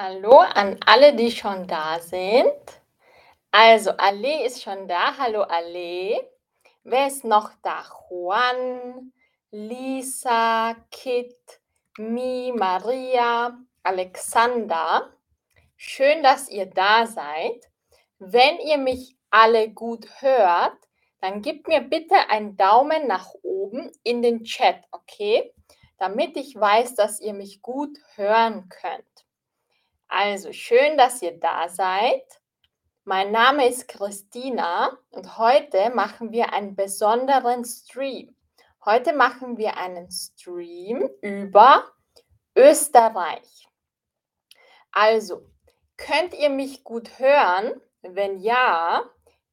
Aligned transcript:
Hallo 0.00 0.38
an 0.38 0.78
alle, 0.86 1.12
die 1.12 1.32
schon 1.32 1.66
da 1.66 1.98
sind. 1.98 2.52
Also, 3.50 3.90
Ale 3.96 4.46
ist 4.46 4.62
schon 4.62 4.86
da. 4.86 5.18
Hallo, 5.18 5.42
Ale. 5.42 6.30
Wer 6.84 7.08
ist 7.08 7.24
noch 7.24 7.50
da? 7.64 7.84
Juan, 8.08 9.12
Lisa, 9.50 10.76
Kit, 10.92 11.34
Mi, 11.98 12.52
Maria, 12.54 13.58
Alexander. 13.82 15.12
Schön, 15.76 16.22
dass 16.22 16.48
ihr 16.48 16.66
da 16.66 17.04
seid. 17.04 17.68
Wenn 18.20 18.60
ihr 18.60 18.78
mich 18.78 19.16
alle 19.30 19.68
gut 19.68 20.06
hört, 20.20 20.78
dann 21.20 21.42
gebt 21.42 21.66
mir 21.66 21.80
bitte 21.80 22.14
einen 22.28 22.56
Daumen 22.56 23.08
nach 23.08 23.34
oben 23.42 23.90
in 24.04 24.22
den 24.22 24.44
Chat, 24.44 24.76
okay? 24.92 25.52
Damit 25.96 26.36
ich 26.36 26.54
weiß, 26.54 26.94
dass 26.94 27.18
ihr 27.18 27.34
mich 27.34 27.62
gut 27.62 27.98
hören 28.14 28.68
könnt. 28.68 29.07
Also 30.08 30.52
schön, 30.54 30.96
dass 30.96 31.20
ihr 31.20 31.38
da 31.38 31.68
seid. 31.68 32.24
Mein 33.04 33.30
Name 33.30 33.68
ist 33.68 33.88
Christina 33.88 34.96
und 35.10 35.36
heute 35.36 35.90
machen 35.90 36.32
wir 36.32 36.54
einen 36.54 36.74
besonderen 36.74 37.66
Stream. 37.66 38.34
Heute 38.86 39.12
machen 39.12 39.58
wir 39.58 39.76
einen 39.76 40.10
Stream 40.10 41.10
über 41.20 41.84
Österreich. 42.56 43.68
Also, 44.92 45.46
könnt 45.98 46.32
ihr 46.32 46.48
mich 46.48 46.84
gut 46.84 47.18
hören? 47.18 47.78
Wenn 48.00 48.38
ja, 48.38 49.04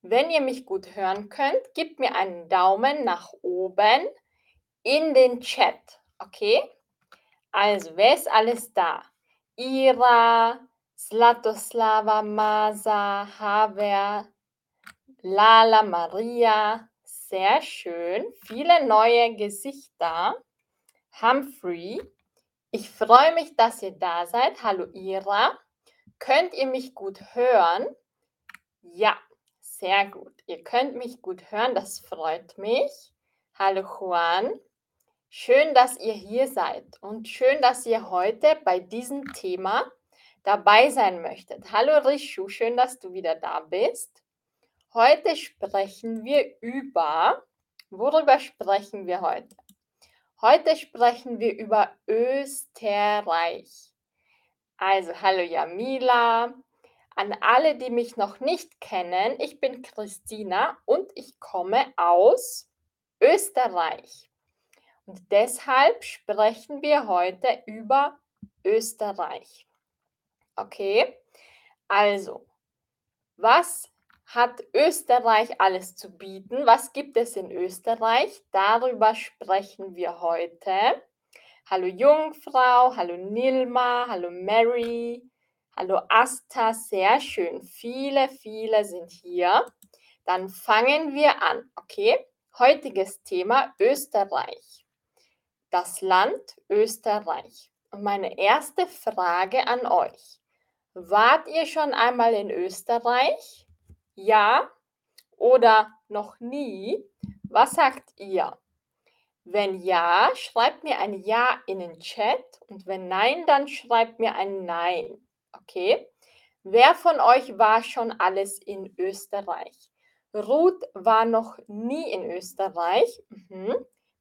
wenn 0.04 0.30
ihr 0.30 0.41
mich 0.41 0.66
gut 0.66 0.96
hören 0.96 1.27
könnt, 1.27 1.74
gebt 1.74 1.99
mir 1.99 2.16
einen 2.16 2.48
Daumen 2.48 3.04
nach 3.04 3.34
oben 3.41 4.08
in 4.84 5.13
den 5.13 5.41
Chat. 5.41 5.99
Okay? 6.18 6.63
Also, 7.52 7.98
wer 7.98 8.16
ist 8.16 8.32
alles 8.32 8.74
da? 8.74 9.04
Ira, 9.58 10.60
Slatoslava, 10.98 12.22
Masa, 12.22 13.26
Haver, 13.40 14.28
Lala, 15.22 15.84
Maria. 15.84 16.90
Sehr 17.04 17.62
schön. 17.62 18.26
Viele 18.46 18.86
neue 18.86 19.36
Gesichter. 19.36 20.36
Humphrey. 21.22 22.02
Ich 22.72 22.90
freue 22.90 23.34
mich, 23.34 23.56
dass 23.56 23.82
ihr 23.82 23.92
da 23.92 24.28
seid. 24.28 24.62
Hallo 24.62 24.88
Ira. 24.94 25.58
Könnt 26.20 26.54
ihr 26.54 26.68
mich 26.68 26.94
gut 26.94 27.22
hören? 27.34 27.88
Ja, 28.82 29.18
sehr 29.62 30.08
gut. 30.08 30.34
Ihr 30.46 30.64
könnt 30.64 30.96
mich 30.96 31.22
gut 31.22 31.52
hören. 31.52 31.76
Das 31.76 32.00
freut 32.02 32.58
mich. 32.58 33.14
Hallo 33.58 33.82
Juan. 33.82 34.60
Schön, 35.38 35.74
dass 35.74 36.00
ihr 36.00 36.14
hier 36.14 36.48
seid 36.48 36.86
und 37.02 37.28
schön, 37.28 37.62
dass 37.62 37.86
ihr 37.86 38.10
heute 38.10 38.58
bei 38.64 38.80
diesem 38.80 39.34
Thema 39.34 39.84
dabei 40.44 40.90
sein 40.90 41.22
möchtet. 41.22 41.74
Hallo 41.74 42.08
Rishu, 42.08 42.48
schön, 42.48 42.77
dass 42.77 43.00
du 43.00 43.12
wieder 43.12 43.36
da 43.36 43.60
bist. 43.60 44.24
Heute 44.94 45.36
sprechen 45.36 46.24
wir 46.24 46.55
über, 46.62 47.44
worüber 47.90 48.40
sprechen 48.40 49.08
wir 49.08 49.20
heute? 49.20 49.58
Heute 50.42 50.77
sprechen 50.77 51.38
wir 51.38 51.54
über 51.60 51.92
Österreich. 52.08 53.92
Also, 54.77 55.22
hallo 55.22 55.42
Jamila. 55.42 56.54
An 57.18 57.38
alle, 57.42 57.76
die 57.76 57.90
mich 57.90 58.16
noch 58.16 58.40
nicht 58.40 58.80
kennen, 58.80 59.38
ich 59.40 59.60
bin 59.60 59.82
Christina 59.82 60.77
und 60.86 61.12
ich 61.14 61.38
komme 61.42 61.94
aus 61.98 62.70
Österreich. 63.20 64.30
Und 65.06 65.31
deshalb 65.31 66.03
sprechen 66.03 66.81
wir 66.81 67.08
heute 67.08 67.62
über 67.68 68.20
Österreich. 68.64 69.68
Okay, 70.56 71.16
also, 71.88 72.48
was 73.38 73.88
hat 74.26 74.64
Österreich 74.74 75.62
alles 75.62 75.96
zu 75.96 76.10
bieten? 76.10 76.66
Was 76.66 76.92
gibt 76.92 77.18
es 77.18 77.36
in 77.36 77.52
Österreich? 77.52 78.44
Darüber 78.52 79.14
sprechen 79.14 79.96
wir 79.96 80.22
heute. 80.22 81.04
Hallo 81.70 81.86
Jungfrau, 81.86 82.96
hallo 82.96 83.18
Nilma, 83.18 84.08
hallo 84.08 84.32
Mary, 84.32 85.30
hallo 85.76 86.02
Asta, 86.10 86.74
sehr 86.74 87.20
schön. 87.20 87.62
Viele, 87.62 88.30
viele 88.30 88.84
sind 88.86 89.12
hier. 89.12 89.66
Dann 90.26 90.50
fangen 90.50 91.14
wir 91.14 91.44
an, 91.44 91.70
okay? 91.76 92.26
Heutiges 92.58 93.22
Thema 93.22 93.76
Österreich 93.80 94.84
das 95.75 96.00
Land 96.00 96.56
Österreich. 96.69 97.69
Und 97.91 98.02
meine 98.02 98.38
erste 98.38 98.88
Frage 98.88 99.68
an 99.68 99.86
euch. 99.86 100.40
Wart 100.94 101.50
ihr 101.50 101.66
schon 101.66 101.94
einmal 101.94 102.34
in 102.34 102.50
Österreich? 102.50 103.68
Ja 104.14 104.72
oder 105.35 105.91
noch 106.08 106.40
nie? 106.40 107.03
Was 107.50 107.72
sagt 107.72 108.18
ihr? 108.18 108.58
Wenn 109.44 109.81
ja, 109.81 110.30
schreibt 110.35 110.85
mir 110.85 110.97
ein 111.00 111.19
Ja 111.19 111.59
in 111.68 111.80
den 111.80 112.00
Chat 112.00 112.46
und 112.68 112.88
wenn 112.88 113.09
nein, 113.09 113.44
dann 113.46 113.68
schreibt 113.68 114.18
mir 114.18 114.34
ein 114.35 114.64
Nein. 114.64 115.28
Okay? 115.52 116.08
Wer 116.64 116.96
von 116.96 117.19
euch 117.19 117.58
war 117.58 117.84
schon 117.84 118.14
alles 118.14 118.59
in 118.59 118.96
Österreich? 118.97 119.91
Ruth 120.34 120.81
war 120.94 121.25
noch 121.25 121.58
nie 121.68 122.14
in 122.14 122.31
Österreich. 122.31 123.22
Mhm. 123.50 123.75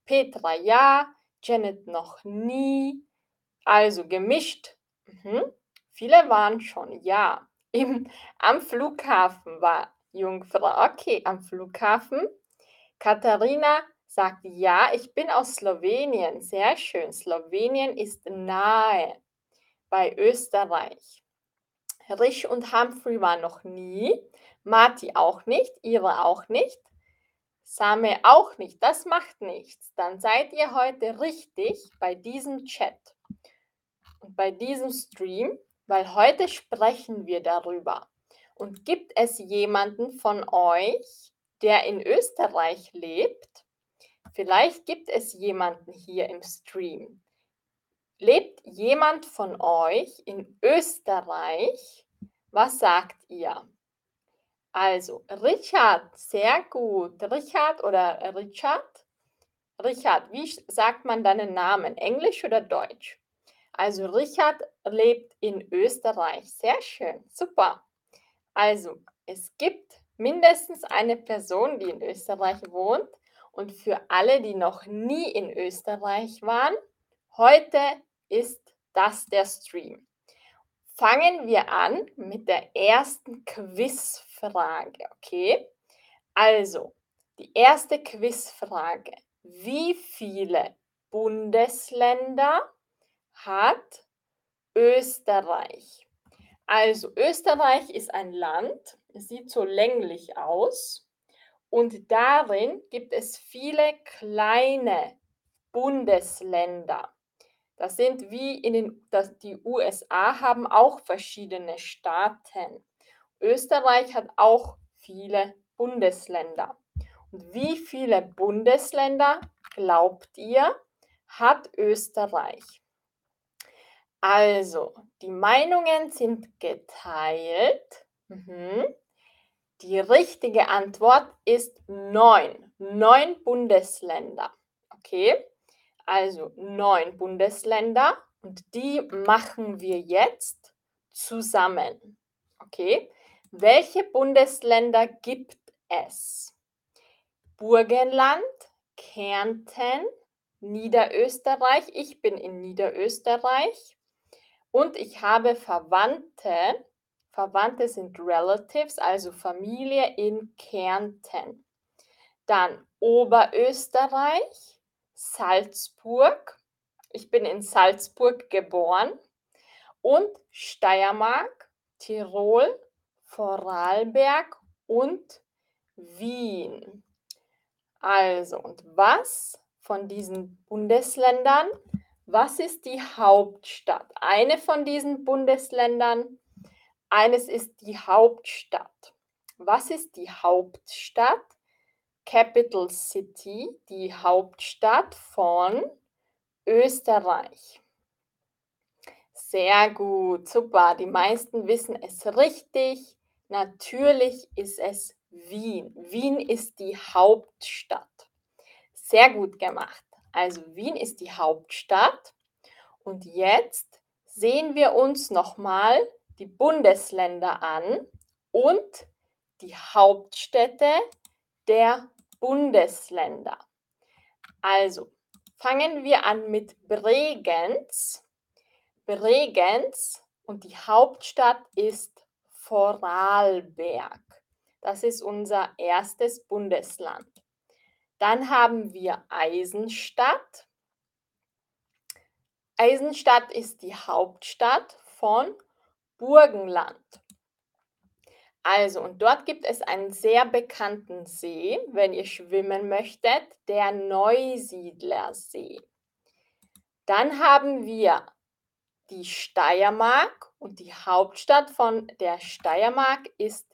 Petra 0.05 0.57
ja, 0.57 1.15
Janet 1.45 1.87
noch 1.87 2.25
nie. 2.25 3.05
Also 3.65 4.07
gemischt. 4.07 4.77
Mhm. 5.07 5.45
Viele 5.93 6.29
waren 6.29 6.61
schon, 6.61 7.01
ja. 7.03 7.49
Im, 7.73 8.09
am 8.39 8.61
Flughafen 8.61 9.61
war 9.61 9.93
Jungfrau. 10.13 10.85
Okay, 10.85 11.23
am 11.25 11.41
Flughafen. 11.41 12.29
Katharina 12.99 13.81
sagt, 14.07 14.45
ja, 14.45 14.91
ich 14.95 15.13
bin 15.13 15.29
aus 15.29 15.57
Slowenien. 15.57 16.41
Sehr 16.41 16.77
schön. 16.77 17.13
Slowenien 17.13 17.97
ist 17.97 18.25
nahe 18.31 19.17
bei 19.91 20.17
Österreich. 20.17 21.25
Rich 22.09 22.49
und 22.49 22.73
Humphrey 22.73 23.21
waren 23.21 23.41
noch 23.41 23.65
nie. 23.65 24.21
Marty 24.63 25.13
auch 25.15 25.47
nicht. 25.47 25.73
Ihre 25.83 26.25
auch 26.25 26.49
nicht. 26.49 26.79
Same 27.65 28.21
auch 28.23 28.57
nicht, 28.59 28.83
das 28.83 29.07
macht 29.07 29.41
nichts. 29.41 29.93
Dann 29.97 30.21
seid 30.21 30.53
ihr 30.53 30.75
heute 30.75 31.19
richtig 31.19 31.91
bei 31.99 32.15
diesem 32.15 32.65
Chat 32.67 32.99
und 34.21 34.37
bei 34.37 34.51
diesem 34.51 34.93
Stream, 34.93 35.59
weil 35.87 36.15
heute 36.15 36.47
sprechen 36.49 37.27
wir 37.27 37.41
darüber. 37.41 38.09
Und 38.55 38.85
gibt 38.85 39.13
es 39.17 39.39
jemanden 39.39 40.13
von 40.13 40.49
euch, 40.49 41.33
der 41.63 41.85
in 41.85 42.01
Österreich 42.07 42.93
lebt? 42.93 43.65
Vielleicht 44.35 44.87
gibt 44.87 45.09
es 45.09 45.33
jemanden 45.33 45.93
hier 45.93 46.29
im 46.29 46.43
Stream. 46.43 47.23
Lebt 48.19 48.61
jemand 48.65 49.27
von 49.27 49.61
euch 49.61 50.23
in 50.27 50.59
Österreich? 50.63 52.07
Was 52.51 52.79
sagt 52.79 53.19
ihr? 53.29 53.69
Also, 54.75 55.25
Richard, 55.31 56.19
sehr 56.19 56.65
gut. 56.69 57.23
Richard 57.31 57.85
oder 57.85 58.35
Richard? 58.35 59.07
Richard, 59.81 60.33
wie 60.33 60.51
sagt 60.67 61.05
man 61.05 61.23
deinen 61.23 61.55
Namen? 61.55 61.97
Englisch 61.97 62.45
oder 62.45 62.61
Deutsch? 62.61 63.21
Also, 63.73 64.07
Richard 64.07 64.61
lebt 64.85 65.37
in 65.39 65.73
Österreich. 65.73 66.53
Sehr 66.53 66.83
schön, 66.83 67.23
super. 67.33 67.85
Also, 68.53 68.99
es 69.27 69.57
gibt 69.59 70.01
mindestens 70.17 70.83
eine 70.83 71.19
Person, 71.19 71.79
die 71.79 71.91
in 71.91 72.03
Österreich 72.03 72.61
wohnt. 72.69 73.09
Und 73.53 73.71
für 73.71 74.01
alle, 74.09 74.43
die 74.43 74.57
noch 74.57 74.87
nie 74.87 75.31
in 75.31 75.57
Österreich 75.57 76.43
waren, 76.43 76.75
heute 77.37 77.79
ist 78.29 78.75
das 78.93 79.25
der 79.27 79.45
Stream. 79.45 80.05
Fangen 80.97 81.49
wir 81.49 81.69
an 81.71 82.09
mit 82.15 82.49
der 82.49 82.77
ersten 82.77 83.45
Quizfrage, 83.45 85.05
okay? 85.17 85.69
Also, 86.35 86.95
die 87.39 87.51
erste 87.53 88.01
Quizfrage. 88.01 89.13
Wie 89.43 89.95
viele 89.95 90.77
Bundesländer 91.11 92.73
hat 93.33 94.07
Österreich? 94.77 96.07
Also, 96.67 97.11
Österreich 97.17 97.91
ist 97.91 98.15
ein 98.15 98.33
Land, 98.33 98.97
sieht 99.15 99.51
so 99.51 99.65
länglich 99.65 100.37
aus 100.37 101.09
und 101.71 102.09
darin 102.13 102.81
gibt 102.91 103.13
es 103.13 103.37
viele 103.37 103.99
kleine 104.05 105.19
Bundesländer. 105.73 107.13
Das 107.77 107.97
sind 107.97 108.31
wie 108.31 108.59
in 108.59 108.73
den, 108.73 109.09
das, 109.11 109.37
die 109.39 109.59
USA 109.65 110.41
haben 110.41 110.67
auch 110.67 111.01
verschiedene 111.01 111.79
Staaten. 111.79 112.85
Österreich 113.41 114.15
hat 114.15 114.29
auch 114.37 114.77
viele 114.99 115.55
Bundesländer. 115.77 116.77
Und 117.31 117.53
wie 117.53 117.77
viele 117.77 118.23
Bundesländer 118.23 119.41
glaubt 119.75 120.39
ihr, 120.39 120.75
hat 121.27 121.69
Österreich? 121.77 122.83
Also, 124.21 124.95
die 125.21 125.29
Meinungen 125.29 126.11
sind 126.11 126.59
geteilt. 126.61 128.07
Mhm. 128.29 128.87
Die 129.83 129.99
richtige 129.99 130.69
Antwort 130.69 131.31
ist 131.45 131.77
neun. 131.89 132.73
Neun 132.79 133.43
Bundesländer. 133.45 134.51
Okay, 134.89 135.45
also 136.07 136.53
neun 136.57 137.17
Bundesländer 137.17 138.19
und 138.43 138.63
die 138.75 139.01
machen 139.03 139.81
wir 139.81 140.01
jetzt 140.01 140.75
zusammen. 141.13 142.19
Okay, 142.59 143.11
welche 143.51 144.05
Bundesländer 144.05 145.07
gibt 145.07 145.57
es? 145.89 146.55
Burgenland, 147.57 148.43
Kärnten, 148.97 150.07
Niederösterreich. 150.61 151.85
Ich 151.93 152.21
bin 152.21 152.37
in 152.37 152.61
Niederösterreich 152.61 153.97
und 154.71 154.97
ich 154.97 155.23
habe 155.23 155.55
Verwandte. 155.55 156.85
Verwandte 157.31 157.89
sind 157.89 158.19
Relatives, 158.19 158.99
also 158.99 159.33
Familie 159.33 160.15
in 160.17 160.55
Kärnten. 160.57 161.65
Dann 162.47 162.87
Oberösterreich, 162.99 164.81
Salzburg. 165.15 166.59
Ich 167.11 167.31
bin 167.31 167.45
in 167.45 167.63
Salzburg 167.63 168.51
geboren. 168.51 169.19
Und 170.03 170.29
Steiermark, 170.51 171.71
Tirol, 171.99 172.79
Vorarlberg 173.23 174.57
und 174.87 175.43
Wien. 175.97 177.03
Also, 178.01 178.59
und 178.61 178.85
was 178.97 179.61
von 179.81 180.09
diesen 180.09 180.63
Bundesländern, 180.69 181.69
was 182.27 182.59
ist 182.59 182.85
die 182.85 183.01
Hauptstadt? 183.01 184.11
Eine 184.21 184.59
von 184.59 184.85
diesen 184.85 185.25
Bundesländern, 185.25 186.39
eines 187.09 187.49
ist 187.49 187.81
die 187.81 187.99
Hauptstadt. 187.99 189.15
Was 189.59 189.91
ist 189.91 190.17
die 190.17 190.31
Hauptstadt? 190.31 191.54
Capital 192.25 192.91
City, 192.91 193.69
die 193.89 194.13
Hauptstadt 194.13 195.15
von 195.15 195.85
Österreich. 196.67 197.81
Sehr 199.33 199.91
gut, 199.91 200.49
super. 200.49 200.95
Die 200.95 201.07
meisten 201.07 201.67
wissen 201.67 202.01
es 202.03 202.27
richtig. 202.27 203.17
Natürlich 203.49 204.49
ist 204.57 204.79
es 204.79 205.15
Wien. 205.31 205.95
Wien 205.97 206.41
ist 206.41 206.79
die 206.79 206.97
Hauptstadt. 206.97 208.29
Sehr 208.95 209.31
gut 209.31 209.59
gemacht. 209.59 210.05
Also 210.33 210.63
Wien 210.75 210.97
ist 210.97 211.21
die 211.21 211.31
Hauptstadt. 211.31 212.35
Und 213.05 213.25
jetzt 213.25 214.01
sehen 214.27 214.75
wir 214.75 214.95
uns 214.95 215.31
nochmal 215.31 215.97
die 216.39 216.47
Bundesländer 216.47 217.63
an 217.63 218.07
und 218.51 219.07
die 219.61 219.77
Hauptstädte 219.77 220.91
der 221.69 222.09
Bundesländer. 222.45 223.59
Also 224.61 225.11
fangen 225.57 226.05
wir 226.05 226.27
an 226.27 226.51
mit 226.51 226.77
Bregenz. 226.87 228.23
Bregenz 229.07 230.23
und 230.45 230.65
die 230.65 230.77
Hauptstadt 230.77 231.63
ist 231.75 232.27
Vorarlberg. 232.51 234.21
Das 234.83 235.05
ist 235.05 235.23
unser 235.23 235.71
erstes 235.79 236.45
Bundesland. 236.45 237.27
Dann 238.19 238.51
haben 238.51 238.93
wir 238.93 239.25
Eisenstadt. 239.31 240.69
Eisenstadt 242.77 243.51
ist 243.55 243.81
die 243.81 243.95
Hauptstadt 243.95 244.99
von 245.17 245.55
Burgenland. 246.19 247.24
Also, 248.65 249.03
und 249.03 249.21
dort 249.21 249.45
gibt 249.45 249.67
es 249.67 249.83
einen 249.83 250.11
sehr 250.11 250.47
bekannten 250.47 251.27
See, 251.27 251.79
wenn 251.93 252.15
ihr 252.15 252.25
schwimmen 252.25 252.89
möchtet, 252.89 253.43
der 253.69 253.93
Neusiedlersee. 253.93 255.81
Dann 257.05 257.39
haben 257.39 257.85
wir 257.85 258.25
die 259.11 259.27
Steiermark 259.27 260.51
und 260.59 260.79
die 260.79 260.95
Hauptstadt 260.95 261.71
von 261.71 262.07
der 262.21 262.41
Steiermark 262.41 263.29
ist 263.37 263.67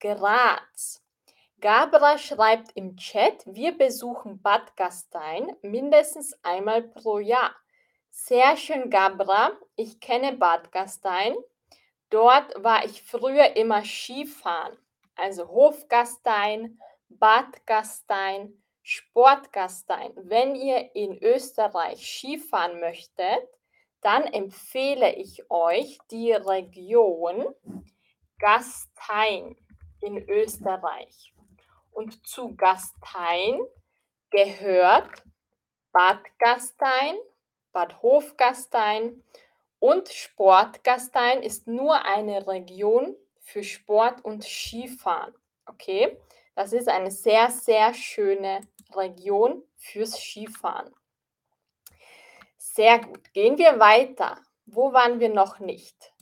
Graz. 0.00 1.04
Gabra 1.60 2.16
schreibt 2.16 2.70
im 2.74 2.96
Chat, 2.96 3.44
wir 3.44 3.76
besuchen 3.76 4.40
Bad 4.40 4.76
Gastein 4.76 5.54
mindestens 5.60 6.32
einmal 6.42 6.82
pro 6.84 7.18
Jahr. 7.18 7.54
Sehr 8.08 8.56
schön, 8.56 8.88
Gabra. 8.88 9.52
Ich 9.76 10.00
kenne 10.00 10.32
Bad 10.32 10.72
Gastein. 10.72 11.36
Dort 12.10 12.52
war 12.62 12.84
ich 12.84 13.02
früher 13.02 13.56
immer 13.56 13.84
Skifahren. 13.84 14.76
Also 15.14 15.48
Hofgastein, 15.48 16.80
Bad 17.08 17.66
Gastein, 17.66 18.62
Sportgastein. 18.82 20.12
Wenn 20.16 20.54
ihr 20.54 20.94
in 20.94 21.22
Österreich 21.22 22.06
Skifahren 22.06 22.80
möchtet, 22.80 23.48
dann 24.00 24.24
empfehle 24.24 25.14
ich 25.16 25.50
euch 25.50 25.98
die 26.10 26.32
Region 26.32 27.54
Gastein 28.38 29.56
in 30.00 30.28
Österreich. 30.28 31.34
Und 31.90 32.26
zu 32.26 32.54
Gastein 32.56 33.60
gehört 34.30 35.10
Bad 35.92 36.20
Gastein, 36.38 37.16
Bad 37.72 38.00
Hofgastein 38.00 39.22
und 39.80 40.08
Sportgastein 40.08 41.42
ist 41.42 41.66
nur 41.66 42.04
eine 42.04 42.46
Region 42.46 43.16
für 43.40 43.62
Sport 43.62 44.24
und 44.24 44.44
Skifahren. 44.44 45.34
Okay, 45.66 46.18
das 46.54 46.72
ist 46.72 46.88
eine 46.88 47.10
sehr, 47.10 47.50
sehr 47.50 47.94
schöne 47.94 48.60
Region 48.94 49.62
fürs 49.76 50.18
Skifahren. 50.18 50.92
Sehr 52.56 52.98
gut. 52.98 53.32
Gehen 53.32 53.58
wir 53.58 53.78
weiter. 53.78 54.40
Wo 54.66 54.92
waren 54.92 55.20
wir 55.20 55.28
noch 55.28 55.58
nicht? 55.58 56.12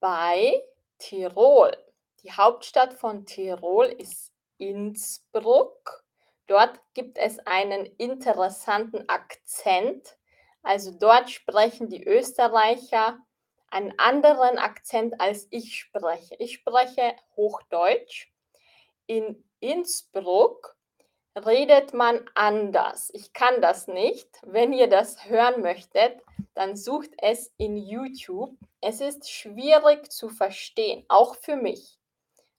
Bei 0.00 0.62
Tirol. 0.98 1.76
Die 2.22 2.32
Hauptstadt 2.32 2.94
von 2.94 3.26
Tirol 3.26 3.86
ist 3.86 4.32
Innsbruck. 4.58 6.04
Dort 6.46 6.80
gibt 6.94 7.18
es 7.18 7.38
einen 7.46 7.86
interessanten 7.98 9.08
Akzent. 9.08 10.16
Also 10.64 10.90
dort 10.90 11.30
sprechen 11.30 11.88
die 11.88 12.04
Österreicher 12.04 13.18
einen 13.70 13.96
anderen 13.98 14.58
Akzent, 14.58 15.20
als 15.20 15.46
ich 15.50 15.76
spreche. 15.78 16.34
Ich 16.38 16.54
spreche 16.54 17.14
Hochdeutsch. 17.36 18.28
In 19.06 19.44
Innsbruck 19.60 20.76
redet 21.36 21.92
man 21.92 22.28
anders. 22.34 23.10
Ich 23.12 23.32
kann 23.32 23.60
das 23.60 23.88
nicht. 23.88 24.28
Wenn 24.42 24.72
ihr 24.72 24.88
das 24.88 25.28
hören 25.28 25.60
möchtet, 25.60 26.22
dann 26.54 26.76
sucht 26.76 27.10
es 27.18 27.52
in 27.58 27.76
YouTube. 27.76 28.56
Es 28.80 29.00
ist 29.00 29.30
schwierig 29.30 30.10
zu 30.10 30.28
verstehen, 30.28 31.04
auch 31.08 31.34
für 31.36 31.56
mich. 31.56 31.98